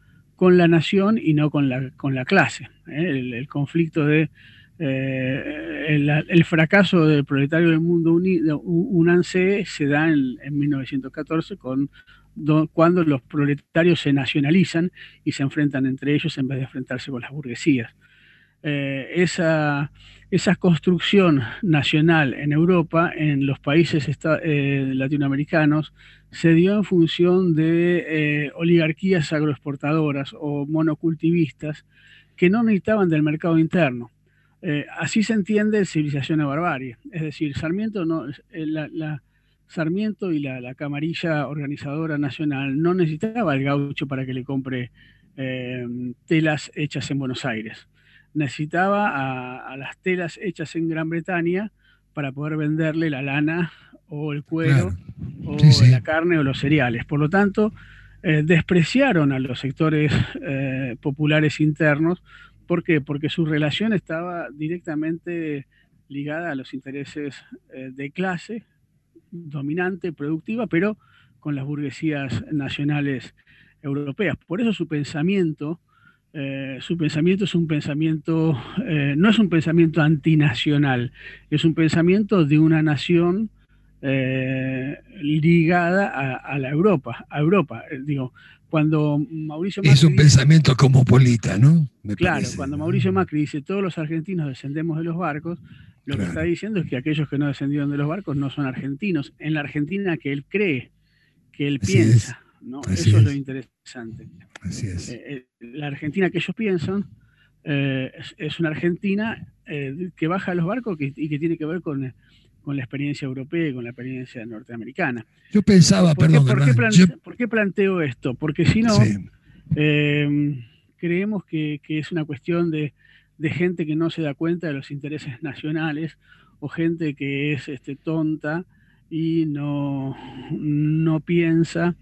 [0.43, 2.67] con la nación y no con la, con la clase.
[2.87, 3.31] ¿eh?
[3.33, 4.29] El, conflicto de
[4.77, 5.85] eh,
[6.27, 11.89] el, fracaso del proletario del mundo unido, UNANSE se da en, en 1914 con
[12.73, 14.91] cuando los proletarios se nacionalizan
[15.23, 17.95] y se enfrentan entre ellos en vez de enfrentarse con las burguesías.
[18.65, 19.91] Eh, esa,
[20.31, 24.07] esa, construcción nacional en Europa, en los países
[24.41, 25.93] eh, latinoamericanos,
[26.31, 31.85] se dio en función de eh, oligarquías agroexportadoras o monocultivistas
[32.37, 34.11] que no necesitaban del mercado interno.
[34.97, 36.97] así se entiende civilización a barbarie.
[37.11, 39.21] Es decir, Sarmiento no, la
[39.67, 44.91] Sarmiento y la, camarilla organizadora nacional no necesitaba el gaucho para que le compre
[46.27, 47.87] telas hechas en Buenos Aires.
[48.33, 51.71] Necesitaba a, las telas hechas en Gran Bretaña
[52.13, 53.71] para poder venderle la lana
[54.07, 54.95] o el cuero
[55.45, 55.57] o
[55.89, 57.05] la carne o los cereales.
[57.05, 57.73] Por lo tanto,
[58.21, 60.11] eh, despreciaron a los sectores
[60.41, 62.23] eh, populares internos.
[62.67, 63.01] ¿Por qué?
[63.01, 65.67] Porque su relación estaba directamente
[66.07, 67.35] ligada a los intereses
[67.69, 68.65] de clase
[69.33, 70.97] dominante, productiva, pero
[71.39, 73.35] con las burguesías nacionales
[73.81, 74.37] europeas.
[74.47, 75.81] Por eso su pensamiento,
[76.35, 81.11] eh, su pensamiento es un pensamiento, eh, no es un pensamiento antinacional,
[81.51, 83.51] es un pensamiento de una nación
[84.01, 86.07] eh, ligada
[86.37, 87.83] a, la Europa, a Europa.
[88.03, 88.33] digo,
[88.67, 91.87] cuando Mauricio Macri Es un pensamiento cosmopolita, ¿no?
[92.17, 95.59] claro, cuando Mauricio Macri dice todos los argentinos descendemos de los barcos,
[96.05, 98.65] lo que está diciendo es que aquellos que no descendieron de los barcos no son
[98.65, 100.89] argentinos, en la Argentina que él cree,
[101.51, 102.42] que él piensa.
[102.63, 102.81] ¿No?
[102.89, 103.23] Eso es.
[103.23, 104.27] lo interesante.
[104.61, 105.09] Así es.
[105.09, 107.05] Eh, eh, la Argentina que ellos piensan
[107.63, 112.01] eh, es, una Argentina que baja a los barcos y que tiene que ver con,
[112.01, 115.25] la experiencia europea y con la experiencia norteamericana.
[115.51, 116.45] Yo pensaba, ¿Por perdón,
[117.23, 118.33] ¿por, qué planteo esto?
[118.33, 118.97] Porque si no,
[120.97, 122.93] creemos que, es una cuestión de,
[123.37, 126.17] de gente que no se da cuenta de los intereses nacionales
[126.59, 128.65] o gente que es este, tonta
[129.09, 130.17] y no,
[130.51, 131.95] no piensa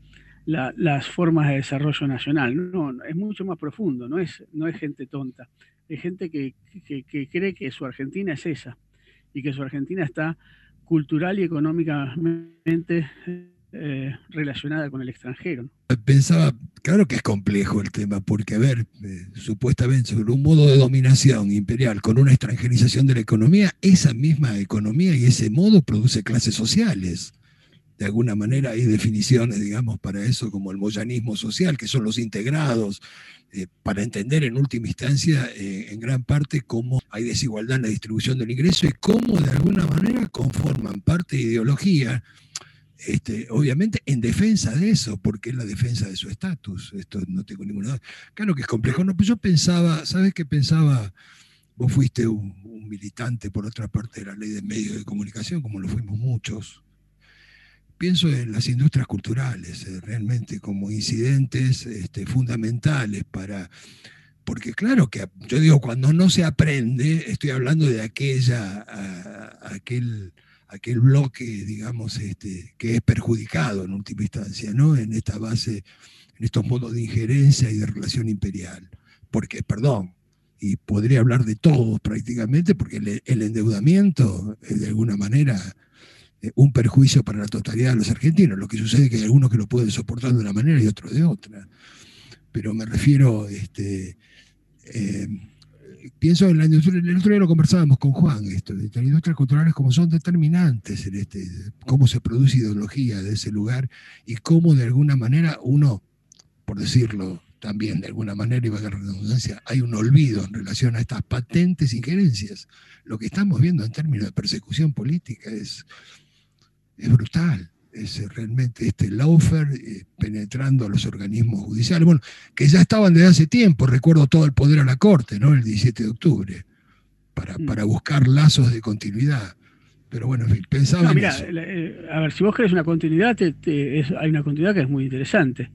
[0.52, 2.72] las formas de desarrollo nacional.
[2.72, 5.48] No, es mucho más profundo, no es, no es gente tonta,
[5.88, 8.78] es gente que, que cree que su Argentina es esa
[9.34, 10.38] y que su Argentina está
[10.86, 13.10] cultural y económicamente
[13.74, 15.70] eh, relacionada con el extranjero.
[16.04, 20.68] Pensaba, claro que es complejo el tema, porque, a ver, eh, supuestamente sobre un modo
[20.68, 25.82] de dominación imperial con una extranjerización de la economía, esa misma economía y ese modo
[25.82, 27.32] produce clases sociales.
[28.02, 32.18] De alguna manera hay definiciones, digamos, para eso, como el moyanismo social, que son los
[32.18, 33.00] integrados,
[33.52, 38.40] eh, para entender en última instancia, en gran parte, cómo hay desigualdad en la distribución
[38.40, 42.24] del ingreso y cómo de alguna manera conforman parte de ideología
[43.06, 46.94] este, obviamente en defensa de eso, porque es la defensa de su estatus.
[46.96, 48.02] Esto no tengo ninguna duda.
[48.34, 49.04] Claro que es complejo.
[49.04, 51.14] No, pues yo pensaba, ¿sabes qué pensaba?
[51.76, 52.56] Vos fuiste un,
[52.88, 56.84] militante, por otra parte, de la ley de medios de comunicación, como lo fuimos muchos.
[58.02, 63.70] Pienso en las industrias culturales, eh, realmente como incidentes este, fundamentales para
[64.44, 68.88] porque claro que yo digo, cuando no se aprende, estoy hablando de aquella,
[69.62, 70.34] aquel
[70.68, 74.98] aquel bloque, digamos, este, que es perjudicado en última instancia, ¿no?
[74.98, 75.84] En esta base,
[76.40, 78.90] en estos modos de injerencia y de relación imperial.
[79.30, 80.16] Porque, perdón,
[80.60, 85.72] y podría hablar de todos prácticamente, porque el, endeudamiento es de alguna manera eh,
[86.56, 88.58] un perjuicio para la totalidad de los argentinos.
[88.58, 90.88] Lo que sucede es que hay algunos que lo pueden soportar de una manera y
[90.88, 91.68] otros de otra.
[92.52, 94.18] Pero me refiero, este,
[94.94, 95.28] eh,
[96.20, 99.36] pienso en la industria, el otro día lo conversábamos con Juan, esto, de las industrias
[99.36, 101.48] culturales como son determinantes en este,
[101.86, 103.90] cómo se produce ideología de ese lugar
[104.26, 106.04] y cómo de alguna manera uno,
[106.66, 110.96] por decirlo también de alguna manera, y va a redundancia, hay un olvido en relación
[110.96, 112.68] a estas patentes injerencias.
[113.04, 115.86] Lo que estamos viendo en términos de persecución política es,
[117.02, 122.22] es brutal es realmente este Laufer eh, penetrando a los organismos judiciales, bueno,
[122.56, 125.54] que ya estaban desde hace tiempo, recuerdo todo el poder a la Corte, ¿no?
[125.54, 126.66] El 17 de octubre,
[127.34, 127.66] para, mm.
[127.66, 129.56] para buscar lazos de continuidad.
[130.10, 134.74] Pero bueno, pensaba mira, eh, a ver, si vos querés una continuidad, hay una continuidad
[134.74, 135.72] que es muy interesante.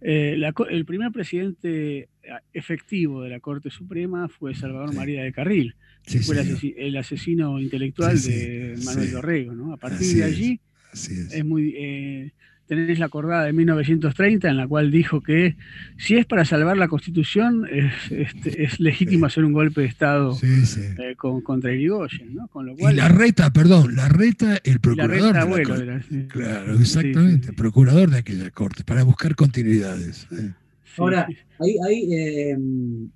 [0.00, 0.40] Eh,
[0.70, 2.08] el primer presidente
[2.52, 5.76] efectivo de la Corte Suprema fue Salvador María de Carril,
[6.22, 6.36] fue
[6.76, 9.52] el, asesino intelectual de Manuel Dorrego.
[9.52, 9.72] ¿no?
[9.72, 10.60] A partir de allí,
[10.92, 11.44] es.
[11.44, 12.32] muy, eh,
[12.70, 15.56] tenés la acordada de 1930 en la cual dijo que
[15.98, 21.16] si es para salvar la Constitución es, este, legítimo hacer un golpe de Estado eh,
[21.16, 22.46] contra Irigoyen, ¿no?
[22.46, 25.34] Con lo cual, y la reta, perdón, la reta, el procurador.
[25.34, 30.28] La reta, de la claro, exactamente, procurador de aquella corte, para buscar continuidades.
[30.30, 30.52] ¿eh?
[30.96, 31.26] Ahora,
[31.58, 32.06] ahí,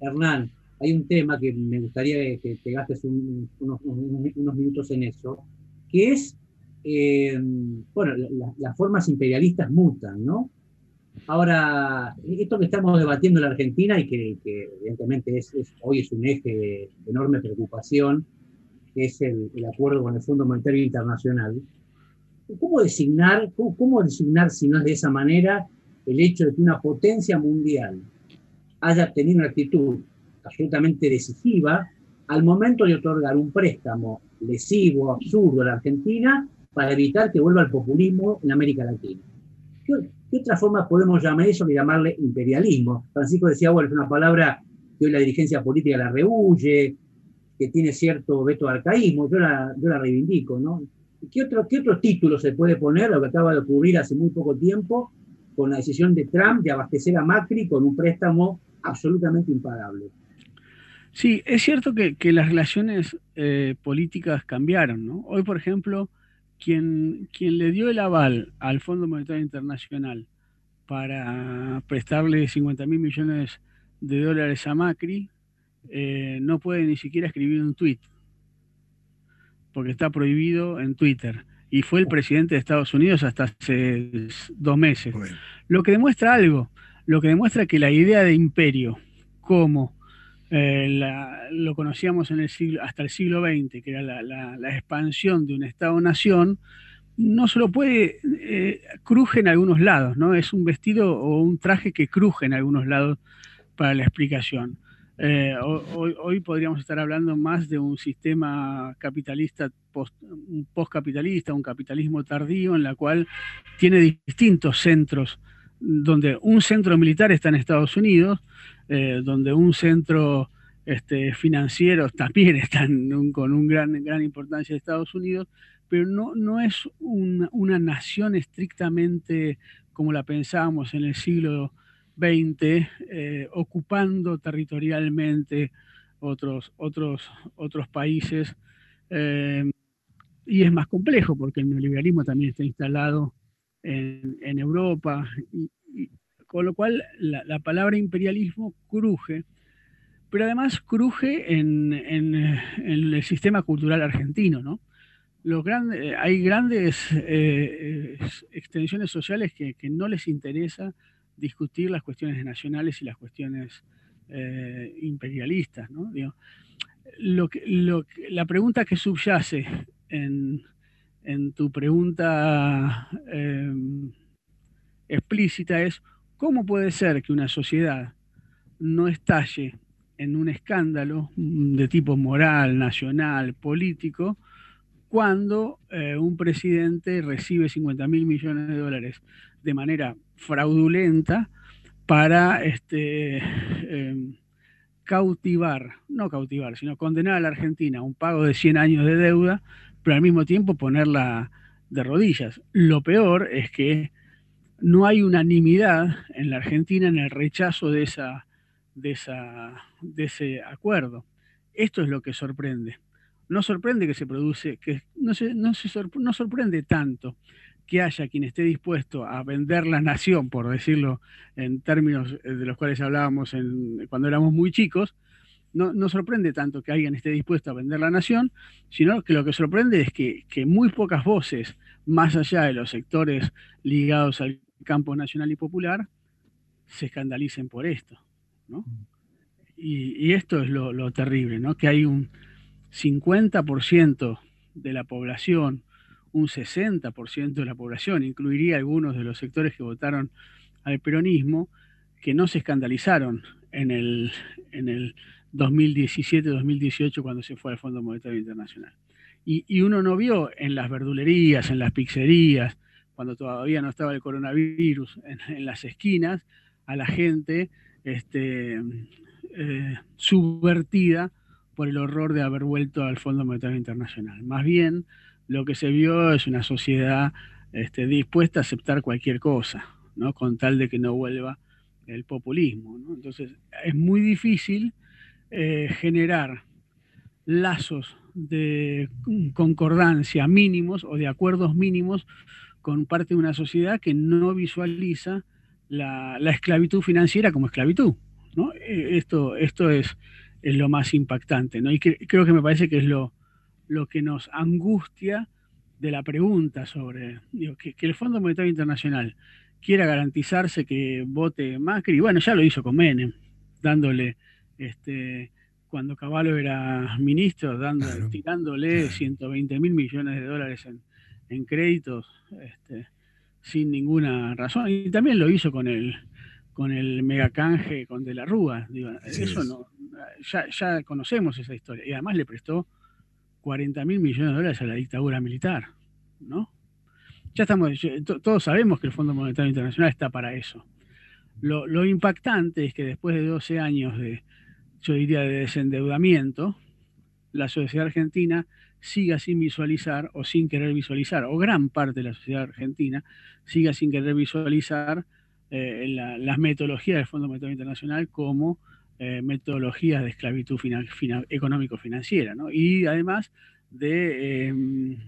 [0.00, 3.80] Hernán, hay un tema que me gustaría que te gastes unos,
[4.54, 5.38] minutos en eso,
[5.88, 6.36] que es
[6.84, 7.40] eh,
[7.94, 8.14] bueno,
[8.58, 10.50] las formas imperialistas mutan, ¿no?
[11.26, 14.38] Ahora, esto que estamos debatiendo en la Argentina y que,
[14.80, 18.26] evidentemente es, hoy es un eje de enorme preocupación,
[18.94, 21.60] que es el, acuerdo con el Fondo Monetario Internacional,
[22.60, 25.66] ¿cómo designar, cómo, designar, si no es de esa manera,
[26.04, 28.02] el hecho de que una potencia mundial
[28.80, 30.00] haya tenido una actitud
[30.44, 31.88] absolutamente decisiva
[32.28, 37.62] al momento de otorgar un préstamo lesivo, absurdo a la Argentina para evitar que vuelva
[37.62, 39.20] el populismo en América Latina.
[39.84, 43.06] ¿Qué, otra forma podemos llamar eso que llamarle imperialismo?
[43.12, 44.60] Francisco decía, bueno, es una palabra
[44.98, 46.96] que hoy la dirigencia política la rehuye,
[47.58, 50.82] que tiene cierto veto de arcaísmo, yo la, yo la reivindico, ¿no?
[51.30, 54.30] ¿Qué otro, ¿Qué otro título se puede poner, lo que acaba de ocurrir hace muy
[54.30, 55.12] poco tiempo,
[55.54, 60.10] con la decisión de Trump de abastecer a Macri con un préstamo absolutamente impagable?
[61.14, 65.20] Sí, es cierto que, las relaciones eh, políticas cambiaron, ¿no?
[65.26, 66.10] Hoy, por ejemplo,
[66.58, 70.26] quien, le dio el aval al Fondo Monetario Internacional
[70.86, 73.60] para prestarle 50 mil millones
[74.00, 75.30] de dólares a Macri,
[75.88, 78.00] eh, no puede ni siquiera escribir un tuit,
[79.72, 81.44] porque está prohibido en Twitter.
[81.70, 85.14] Y fue el presidente de Estados Unidos hasta hace dos meses.
[85.68, 86.70] Lo que demuestra algo,
[87.06, 88.98] lo que demuestra que la idea de imperio
[89.40, 89.94] como
[90.50, 95.54] eh, lo conocíamos en el siglo, hasta el siglo XX, que era la, expansión de
[95.54, 96.58] un Estado-nación,
[97.16, 100.34] no se lo puede, eh, cruje en algunos lados, ¿no?
[100.34, 103.18] Es un vestido o un traje que cruje en algunos lados
[103.76, 104.78] para la explicación.
[105.16, 112.24] Eh, hoy, podríamos estar hablando más de un sistema capitalista, post, un postcapitalista, un capitalismo
[112.24, 113.28] tardío, en la cual
[113.78, 115.38] tiene distintos centros,
[115.78, 118.40] donde un centro militar está en Estados Unidos,
[118.88, 120.50] eh, donde un centro
[120.86, 125.48] este, financieros también están con un gran, gran importancia de Estados Unidos,
[125.88, 129.58] pero no, no es una, nación estrictamente
[129.92, 131.72] como la pensábamos en el siglo
[132.16, 135.70] XX, eh, ocupando territorialmente
[136.20, 138.56] otros, otros, otros países.
[139.10, 139.70] Eh,
[140.46, 143.34] y es más complejo porque el neoliberalismo también está instalado
[143.82, 145.28] en, Europa,
[146.54, 149.42] con lo cual la, palabra imperialismo cruje,
[150.30, 154.62] pero además cruje en, el sistema cultural argentino.
[154.62, 154.78] ¿no?
[155.42, 158.16] Los grandes, hay grandes eh,
[158.52, 160.94] extensiones sociales que, no les interesa
[161.36, 163.82] discutir las cuestiones nacionales y las cuestiones
[164.28, 165.90] eh, imperialistas.
[165.90, 166.12] ¿no?
[167.18, 167.48] lo
[168.28, 169.66] la pregunta que subyace
[170.08, 170.62] en,
[171.56, 173.08] tu pregunta
[175.08, 176.00] explícita es,
[176.44, 178.12] ¿cómo puede ser que una sociedad
[178.78, 179.78] no estalle
[180.18, 184.36] en un escándalo de tipo moral, nacional, político,
[185.08, 189.22] cuando eh, un presidente recibe 50 mil millones de dólares
[189.62, 191.48] de manera fraudulenta
[192.04, 194.36] para este, em,
[195.04, 199.16] cautivar, no cautivar, sino condenar a la Argentina a un pago de 100 años de
[199.16, 199.62] deuda,
[200.02, 201.50] pero al mismo tiempo ponerla
[201.88, 202.60] de rodillas.
[202.74, 204.12] Lo peor es que
[204.80, 208.46] no hay unanimidad en la Argentina en el rechazo de, esa,
[208.94, 211.24] de, esa, de ese acuerdo.
[211.72, 212.98] Esto es lo que sorprende.
[213.48, 217.36] No sorprende que se produce, que no, se, no, se no sorprende tanto
[217.86, 221.20] que haya quien esté dispuesto a vender la nación, por decirlo
[221.56, 223.54] en términos eh, de los cuales hablábamos
[224.08, 225.14] cuando éramos muy chicos,
[225.74, 228.52] no, sorprende tanto que alguien esté dispuesto a vender la nación,
[228.90, 233.52] sino que lo que sorprende es que, muy pocas voces, más allá de los sectores
[233.82, 236.08] ligados al campo nacional y popular,
[236.86, 238.18] se escandalicen por esto.
[239.76, 241.76] Y, esto es lo, lo terrible, ¿no?
[241.76, 242.30] que hay un
[242.90, 244.38] 50%
[244.74, 245.82] de la población
[246.34, 250.30] un 60% de la población, incluiría algunos de los sectores que votaron
[250.82, 251.68] al peronismo,
[252.20, 254.32] que no se escandalizaron en el,
[254.72, 255.14] en el
[255.54, 258.92] 2017-2018 cuando se fue al Fondo Monetario Internacional.
[259.46, 262.78] Y, uno no vio en las verdulerías, en las pizzerías,
[263.14, 266.42] cuando todavía no estaba el coronavirus, en, las esquinas,
[266.86, 267.70] a la gente
[268.04, 268.80] este,
[269.56, 271.32] eh, subvertida
[271.74, 274.42] por el horror de haber vuelto al Fondo Monetario Internacional.
[274.42, 275.06] Más bien,
[275.48, 277.32] lo que se vio es una sociedad
[277.72, 279.86] este, dispuesta a aceptar cualquier cosa,
[280.16, 280.32] ¿no?
[280.32, 281.58] con tal de que no vuelva
[282.06, 282.96] el populismo.
[283.14, 283.50] Entonces,
[283.84, 284.92] es muy difícil
[285.50, 286.64] eh, generar
[287.46, 289.08] lazos de
[289.52, 292.26] concordancia mínimos o de acuerdos mínimos
[292.84, 295.42] con parte de una sociedad que no visualiza
[295.88, 298.12] la, esclavitud financiera como esclavitud.
[298.54, 298.74] ¿no?
[298.74, 300.18] Eh, esto, esto es,
[300.60, 301.80] es, lo más impactante.
[301.80, 301.90] ¿no?
[301.90, 303.32] Y creo que me parece que es lo,
[303.88, 305.48] lo que nos angustia
[305.98, 307.40] de la pregunta sobre
[307.78, 309.34] que, el Fondo Monetario Internacional
[309.80, 313.32] quiera garantizarse que vote Macri, bueno, ya lo hizo con Menem,
[313.80, 314.36] dándole,
[314.76, 315.52] este,
[315.88, 321.00] cuando Caballo era ministro, dando, tirándole 120 mil millones de dólares en,
[321.66, 322.26] créditos
[322.60, 323.08] este,
[323.60, 324.88] sin ninguna razón.
[324.88, 326.14] Y también lo hizo con el,
[326.72, 328.88] con el megacanje con De la Rúa.
[329.24, 329.86] eso no,
[330.50, 332.04] ya, ya conocemos esa historia.
[332.06, 332.86] Y además le prestó
[333.60, 335.88] 40 mil millones de dólares a la dictadura militar,
[336.40, 336.70] ¿no?
[337.54, 337.90] Ya estamos,
[338.42, 340.84] todos sabemos que el Fondo Monetario Internacional está para eso.
[341.60, 344.42] Lo, impactante es que después de 12 años de,
[345.00, 346.76] yo diría, de desendeudamiento,
[347.52, 348.66] la sociedad argentina
[349.04, 353.22] siga sin visualizar o sin querer visualizar, o gran parte de la sociedad argentina
[353.66, 355.26] siga sin querer visualizar
[355.70, 356.06] eh,
[356.38, 358.78] las metodologías del Fondo Monetario Internacional como
[359.18, 360.80] eh, metodologías de esclavitud
[361.50, 362.70] económico-financiera, ¿no?
[362.70, 363.52] y además
[363.90, 365.18] de em,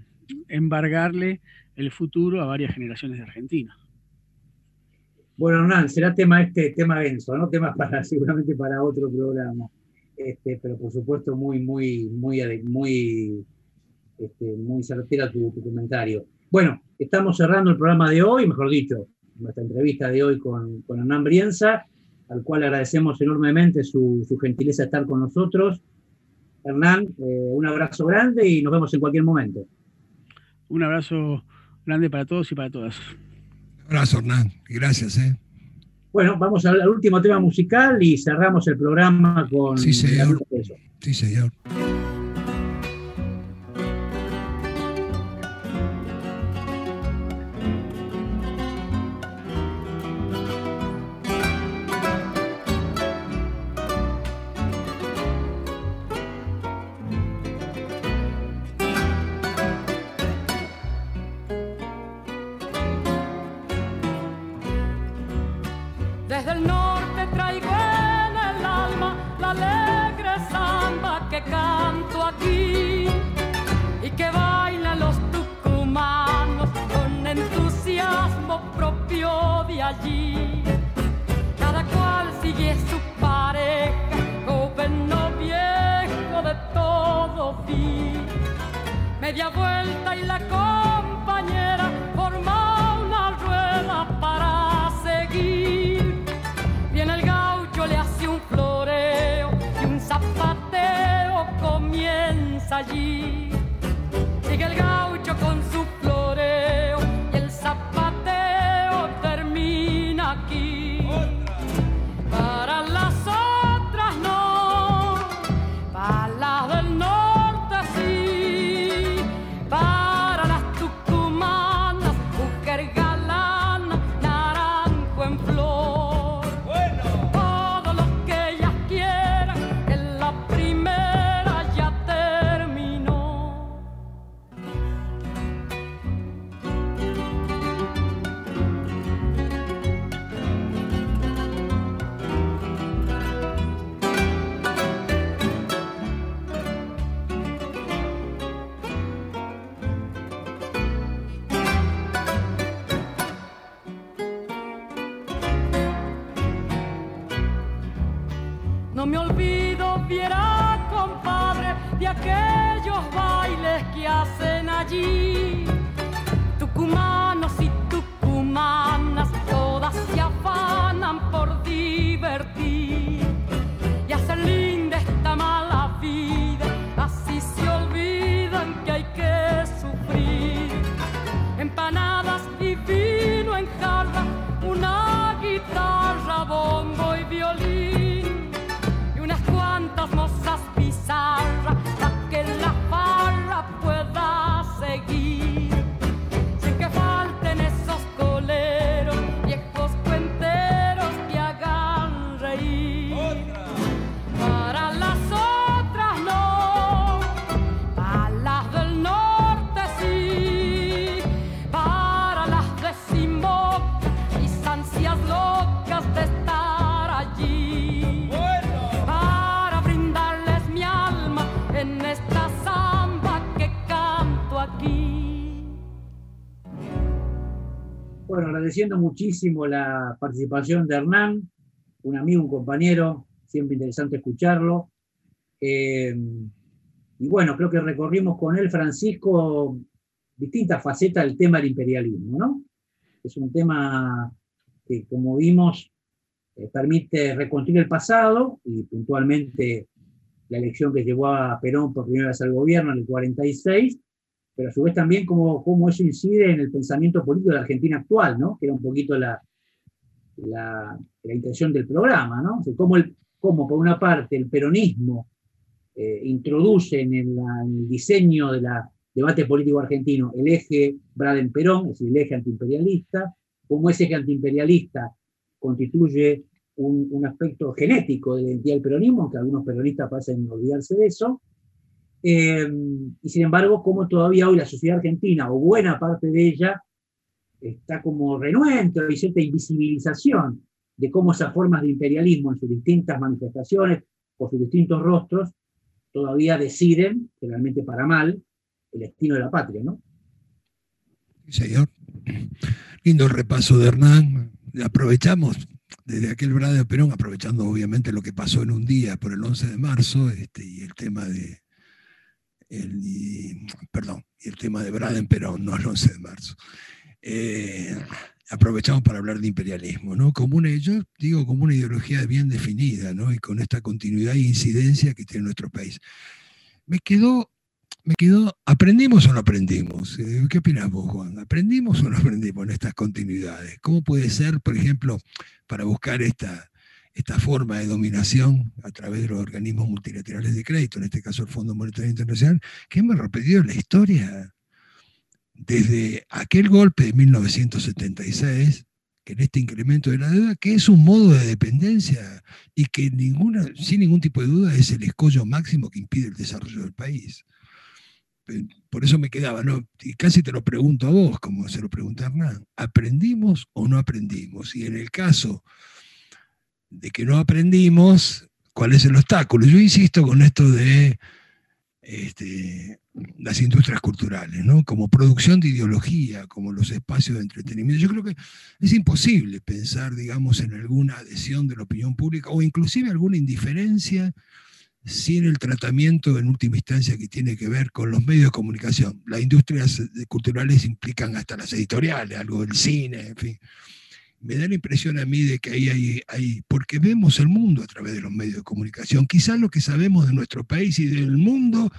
[0.49, 1.43] embargarle
[1.77, 3.77] el futuro a varias generaciones de argentinos.
[5.37, 7.51] Bueno, Hernán, será tema este, tema denso, ¿no?
[7.51, 9.68] Tema para, seguramente para otro programa.
[10.16, 12.41] Este, pero por supuesto muy, muy, muy,
[14.19, 16.25] este, muy certera tu, tu, comentario.
[16.51, 20.99] Bueno, estamos cerrando el programa de hoy, mejor dicho, nuestra entrevista de hoy con, con
[20.99, 21.87] Hernán Brienza
[22.29, 25.81] al cual agradecemos enormemente su, gentileza de estar con nosotros.
[26.64, 29.67] Hernán, eh, un abrazo grande y nos vemos en cualquier momento.
[30.69, 31.45] Un abrazo
[31.85, 32.97] grande para todos y para todas.
[33.89, 35.17] Un abrazo, Hernán, gracias.
[35.19, 35.37] ¿eh?
[36.12, 39.79] Bueno, vamos al, último tema musical y cerramos el programa con...
[39.79, 40.43] Sí, señor.
[41.01, 41.53] Sí, señor.
[228.67, 231.49] Agradeciendo muchísimo la participación de Hernán,
[232.03, 234.91] un amigo, un compañero, siempre interesante escucharlo.
[235.61, 236.12] Eh,
[237.21, 239.79] y bueno, creo que recorrimos con él, Francisco,
[240.37, 242.64] distintas facetas del tema del imperialismo, ¿no?
[243.23, 244.33] Es un tema
[244.85, 245.89] que, como vimos,
[246.57, 249.87] eh, permite reconstruir el pasado y puntualmente
[250.49, 253.97] la elección que llevó a Perón por primera vez al gobierno en el 46,
[254.57, 257.61] pero a su vez también cómo, cómo eso incide en el pensamiento político de la
[257.61, 258.57] Argentina actual, ¿no?
[258.59, 259.41] que era un poquito la,
[260.37, 262.63] la, intención del programa, ¿no?
[262.77, 265.29] Cómo, el, cómo, por una parte, el peronismo
[265.95, 268.67] eh, introduce en el, diseño del
[269.15, 273.35] debate político argentino el eje Braden-Perón, es decir, el eje antiimperialista,
[273.67, 275.15] cómo ese eje antiimperialista
[275.59, 276.45] constituye
[276.77, 281.07] un, un, aspecto genético de la identidad del peronismo, aunque algunos peronistas parecen olvidarse de
[281.07, 281.41] eso,
[282.29, 282.68] eh,
[283.22, 286.83] y sin embargo, como todavía hoy la sociedad argentina, o buena parte de ella,
[287.61, 290.66] está como renuente, hay cierta invisibilización
[290.97, 294.03] de cómo esas formas de imperialismo en sus distintas manifestaciones,
[294.37, 295.51] por sus distintos rostros,
[296.12, 298.43] todavía deciden, generalmente para mal,
[298.91, 300.03] el destino de la patria, ¿no?
[301.49, 301.89] Señor.
[303.05, 304.51] Lindo repaso de Hernán.
[304.85, 305.68] Aprovechamos
[306.05, 309.45] desde aquel Brado de Perón, aprovechando obviamente lo que pasó en un día por el
[309.45, 311.66] 11 de marzo este, y el tema de.
[312.69, 316.57] El, y, perdón, y el tema de Braden Perón, no el 11 de marzo.
[317.23, 317.97] Eh,
[318.51, 320.33] aprovechamos para hablar de imperialismo, ¿no?
[320.33, 323.33] Como una, yo digo como una ideología bien definida, ¿no?
[323.33, 325.99] Y con esta continuidad e incidencia que tiene nuestro país.
[326.87, 327.51] Me quedó,
[328.05, 330.17] me quedó, ¿aprendimos o no aprendimos?
[330.49, 331.39] ¿Qué opinas vos, Juan?
[331.39, 333.79] ¿Aprendimos o no aprendimos en estas continuidades?
[333.81, 335.19] ¿Cómo puede ser, por ejemplo,
[335.67, 336.71] para buscar esta,
[337.17, 341.43] esta forma de dominación a través de los organismos multilaterales de crédito, en este caso
[341.43, 342.61] el Fondo Monetario Internacional,
[342.91, 344.55] que hemos repetido la historia
[345.55, 348.85] desde aquel golpe de 1976,
[349.25, 352.43] que en este incremento de la deuda, que es un modo de dependencia
[352.75, 356.35] y que ninguna, sin ningún tipo de duda es el escollo máximo que impide el
[356.35, 357.47] desarrollo del país.
[358.91, 359.89] Por eso me quedaba, ¿no?
[360.03, 363.97] y casi te lo pregunto a vos, como se lo pregunta Hernán, ¿aprendimos o no
[363.97, 364.77] aprendimos?
[364.77, 365.64] Y en el caso
[366.91, 369.66] de que no aprendimos, cuál es el obstáculo.
[369.66, 371.18] Yo insisto con esto de
[372.03, 373.01] este,
[373.39, 374.84] las industrias culturales, ¿no?
[374.84, 378.03] como producción de ideología, como los espacios de entretenimiento.
[378.03, 378.37] Yo creo que
[378.80, 384.32] es imposible pensar, digamos, en alguna adhesión de la opinión pública o inclusive alguna indiferencia
[385.05, 389.22] sin el tratamiento en última instancia que tiene que ver con los medios de comunicación.
[389.26, 393.59] Las industrias culturales implican hasta las editoriales, algo del cine, en fin.
[394.47, 397.82] Me da la impresión a mí de que ahí hay, hay, porque vemos el mundo
[397.82, 399.26] a través de los medios de comunicación.
[399.26, 401.90] Quizás lo que sabemos de nuestro país y del mundo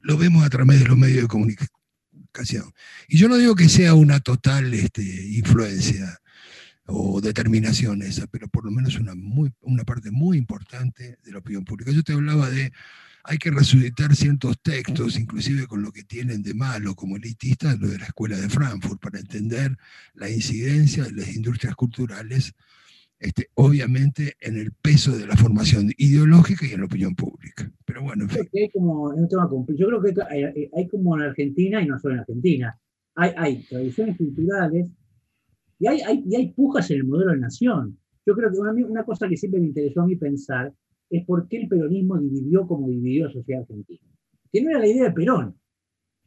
[0.00, 2.72] lo vemos a través de los medios de comunicación.
[3.08, 6.20] Y yo no digo que sea una total este, influencia
[6.84, 11.38] o determinación esa, pero por lo menos una, muy, una parte muy importante de la
[11.38, 11.90] opinión pública.
[11.90, 12.72] Yo te hablaba de,
[13.26, 17.88] hay que resucitar ciertos textos, inclusive con lo que tienen de malo como elitistas, lo
[17.88, 19.76] de la Escuela de Frankfurt, para entender
[20.14, 22.54] la incidencia de las industrias culturales
[23.18, 27.70] este, obviamente en el peso de la formación ideológica y en la opinión pública.
[27.84, 28.48] Pero bueno, en fin.
[28.54, 32.20] Hay como, un tema Yo creo que hay, como en Argentina, y no solo en
[32.20, 32.78] Argentina,
[33.14, 34.86] hay, hay tradiciones culturales
[35.78, 37.98] y hay, hay, y hay pujas en el modelo de nación.
[38.26, 40.72] Yo creo que una, una cosa que siempre me interesó a mí pensar
[41.10, 44.00] es por qué el peronismo dividió como dividió la sociedad argentina.
[44.52, 45.54] Que no era la idea de Perón.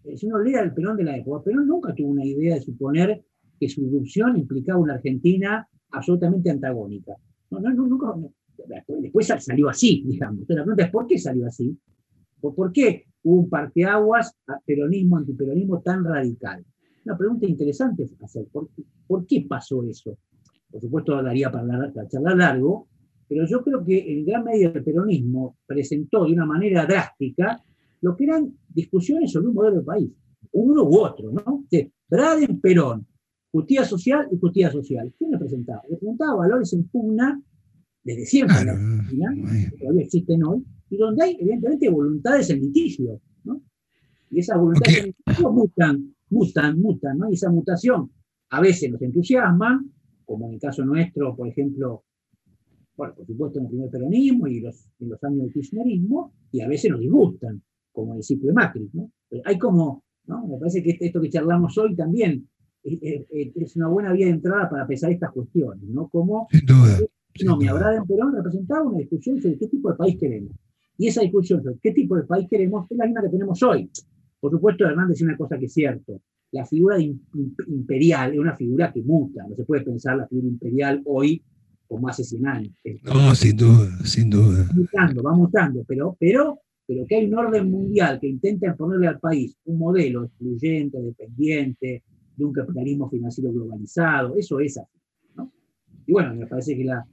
[0.04, 2.62] Eh, si uno lee el Perón de la época, Perón nunca tuvo una idea de
[2.62, 3.24] suponer
[3.60, 7.14] que su irrupción implicaba una Argentina absolutamente antagónica.
[7.50, 8.16] No, no, nunca,
[9.02, 10.42] después salió así, digamos.
[10.42, 11.78] Entonces la pregunta es, ¿por qué salió así?
[12.40, 16.64] ¿Por, qué hubo un parteaguas a peronismo, antiperonismo tan radical?
[17.06, 20.18] Una pregunta interesante es hacer, ¿por, qué pasó eso?
[20.72, 22.88] Por supuesto, daría para, para charlar largo,
[23.30, 27.64] pero yo creo que en gran medida el peronismo presentó de una manera drástica
[28.02, 30.10] lo que eran discusiones sobre un modelo de país,
[30.54, 31.66] uno u otro, ¿no?
[32.10, 33.06] Braden, Perón,
[33.52, 35.14] justicia social y justicia social.
[35.16, 35.84] ¿Quién representaba?
[35.88, 37.40] Representaba valores en pugna
[38.04, 39.36] desde siempre en la Argentina,
[39.70, 43.62] que todavía existen hoy, y donde hay evidentemente voluntades en litigio, ¿no?
[44.32, 47.30] Y esas voluntades en litigio mutan, mutan, mutan, ¿no?
[47.30, 48.10] Y esa mutación
[48.50, 49.86] a veces nos entusiasma,
[50.26, 52.06] como en el caso nuestro, por ejemplo,
[53.00, 56.60] bueno, por supuesto en el primer peronismo y los, en los años del kirchnerismo, y
[56.60, 57.62] a veces nos disgustan,
[57.94, 59.10] como el ciclo de Macri, ¿no?
[59.46, 60.46] hay como, ¿no?
[60.48, 62.46] Me parece que esto que charlamos hoy también
[62.84, 66.10] es una buena vía de entrada para pensar estas cuestiones, ¿no?
[66.10, 67.00] Como sin duda,
[67.46, 70.52] no, mi Abraham Perón representaba una discusión sobre qué tipo de país queremos.
[70.98, 73.90] Y esa discusión sobre qué tipo de país queremos es la misma que tenemos hoy.
[74.42, 76.22] Por supuesto, Hernández dice una cosa que es cierto.
[76.52, 79.46] La figura imperial es una figura que muta.
[79.48, 81.42] No se puede pensar la figura imperial hoy
[81.90, 82.74] como hace 100 años.
[83.04, 84.70] No, sin duda, sin duda.
[84.70, 89.08] Va mutando, va mutando, pero, pero, pero que hay un orden mundial que intenta imponerle
[89.08, 92.04] al país un modelo excluyente, dependiente,
[92.38, 95.00] de un capitalismo financiero globalizado, eso es así.
[95.36, 95.52] ¿no?
[96.06, 97.06] Y bueno, me parece que la,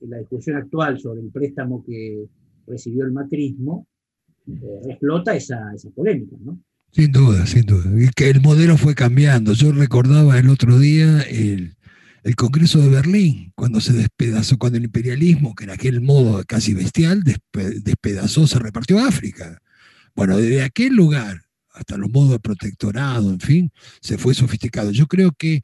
[0.00, 2.24] la discusión actual sobre el préstamo que
[2.66, 3.86] recibió el macrismo
[4.48, 6.58] eh, explota esa, esa polémica, ¿no?
[6.92, 7.84] Sin duda, sin duda.
[8.16, 9.52] Que el modelo fue cambiando.
[9.52, 11.76] Yo recordaba el otro día el,
[12.22, 16.74] el, Congreso de Berlín, cuando se despedazó, cuando el imperialismo, que en aquel modo casi
[16.74, 19.62] bestial, despedazó, se repartió a África.
[20.14, 21.42] Bueno, desde aquel lugar
[21.72, 24.90] hasta los modos de protectorado, en fin, se fue sofisticado.
[24.90, 25.62] Yo creo que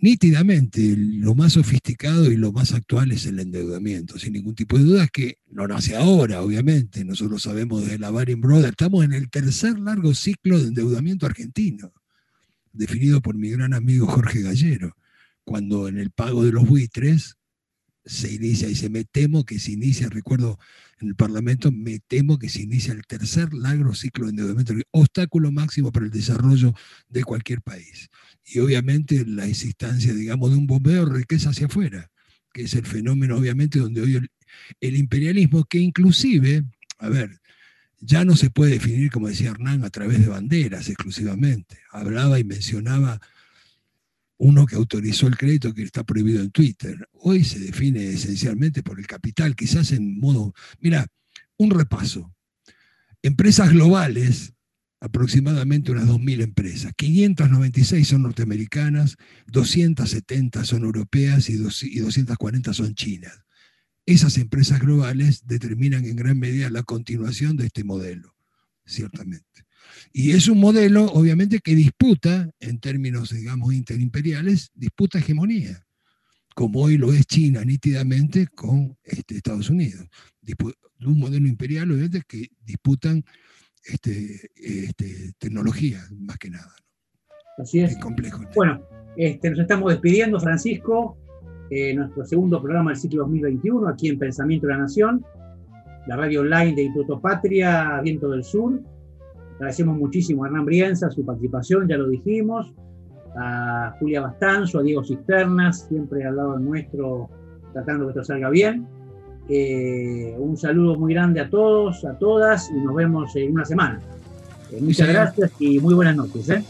[0.00, 4.84] nítidamente lo más sofisticado y lo más actual es el endeudamiento, sin ningún tipo de
[4.84, 7.04] duda, que no nace ahora, obviamente.
[7.04, 11.92] Nosotros sabemos desde la Baring Brothers, estamos en el tercer largo ciclo de endeudamiento argentino,
[12.72, 14.96] definido por mi gran amigo Jorge Gallero,
[15.44, 17.36] cuando en el pago de los buitres
[18.04, 20.58] se inicia y se me temo que se inicia, recuerdo
[21.00, 25.52] en el Parlamento, me temo que se inicia el tercer largo ciclo de endeudamiento, obstáculo
[25.52, 26.74] máximo para el desarrollo
[27.08, 28.08] de cualquier país.
[28.44, 32.10] Y obviamente la existencia, digamos, de un bombeo de riqueza hacia afuera,
[32.52, 34.20] que es el fenómeno, obviamente, donde hoy
[34.80, 36.64] el, imperialismo, que inclusive,
[36.98, 37.40] a ver,
[38.00, 41.78] ya no se puede definir, como decía Hernán, a través de banderas exclusivamente.
[41.92, 43.20] Hablaba y mencionaba
[44.40, 47.06] uno que autorizó el crédito que está prohibido en Twitter.
[47.12, 50.54] Hoy se define esencialmente por el capital, quizás en modo...
[50.80, 51.06] Mira,
[51.58, 52.34] un repaso.
[53.20, 54.54] Empresas globales,
[54.98, 56.92] aproximadamente unas 2.000 empresas.
[56.96, 59.18] 596 son norteamericanas,
[59.48, 63.44] 270 son europeas y 240 son chinas.
[64.06, 68.34] Esas empresas globales determinan en gran medida la continuación de este modelo,
[68.86, 69.66] ciertamente.
[70.12, 75.86] Y es un modelo, obviamente, que disputa, en términos, digamos, interimperiales, disputa hegemonía,
[76.54, 80.06] como hoy lo es China nítidamente con este, Estados Unidos.
[81.00, 83.24] un modelo imperial, obviamente, que disputan
[83.84, 86.74] este, este, tecnología, más que nada.
[87.58, 87.96] Así es.
[87.98, 88.42] complejo.
[88.54, 88.82] Bueno,
[89.16, 91.16] este, nos estamos despidiendo, Francisco.
[91.70, 95.24] Eh, nuestro segundo programa del ciclo 2021, aquí en Pensamiento de la Nación.
[96.06, 98.82] la radio online de Instituto Patria, Viento del Sur.
[99.60, 102.72] Agradecemos muchísimo a Hernán Brienza su participación, ya lo dijimos,
[103.36, 107.28] a Julia Bastanzo, a Diego Cisternas, siempre al lado nuestro,
[107.74, 108.88] tratando que esto salga bien.
[109.50, 114.00] Eh, un saludo muy grande a todos, a todas, y nos vemos en una semana.
[114.72, 116.48] Eh, muchas gracias y muy buenas noches.
[116.48, 116.64] ¿eh?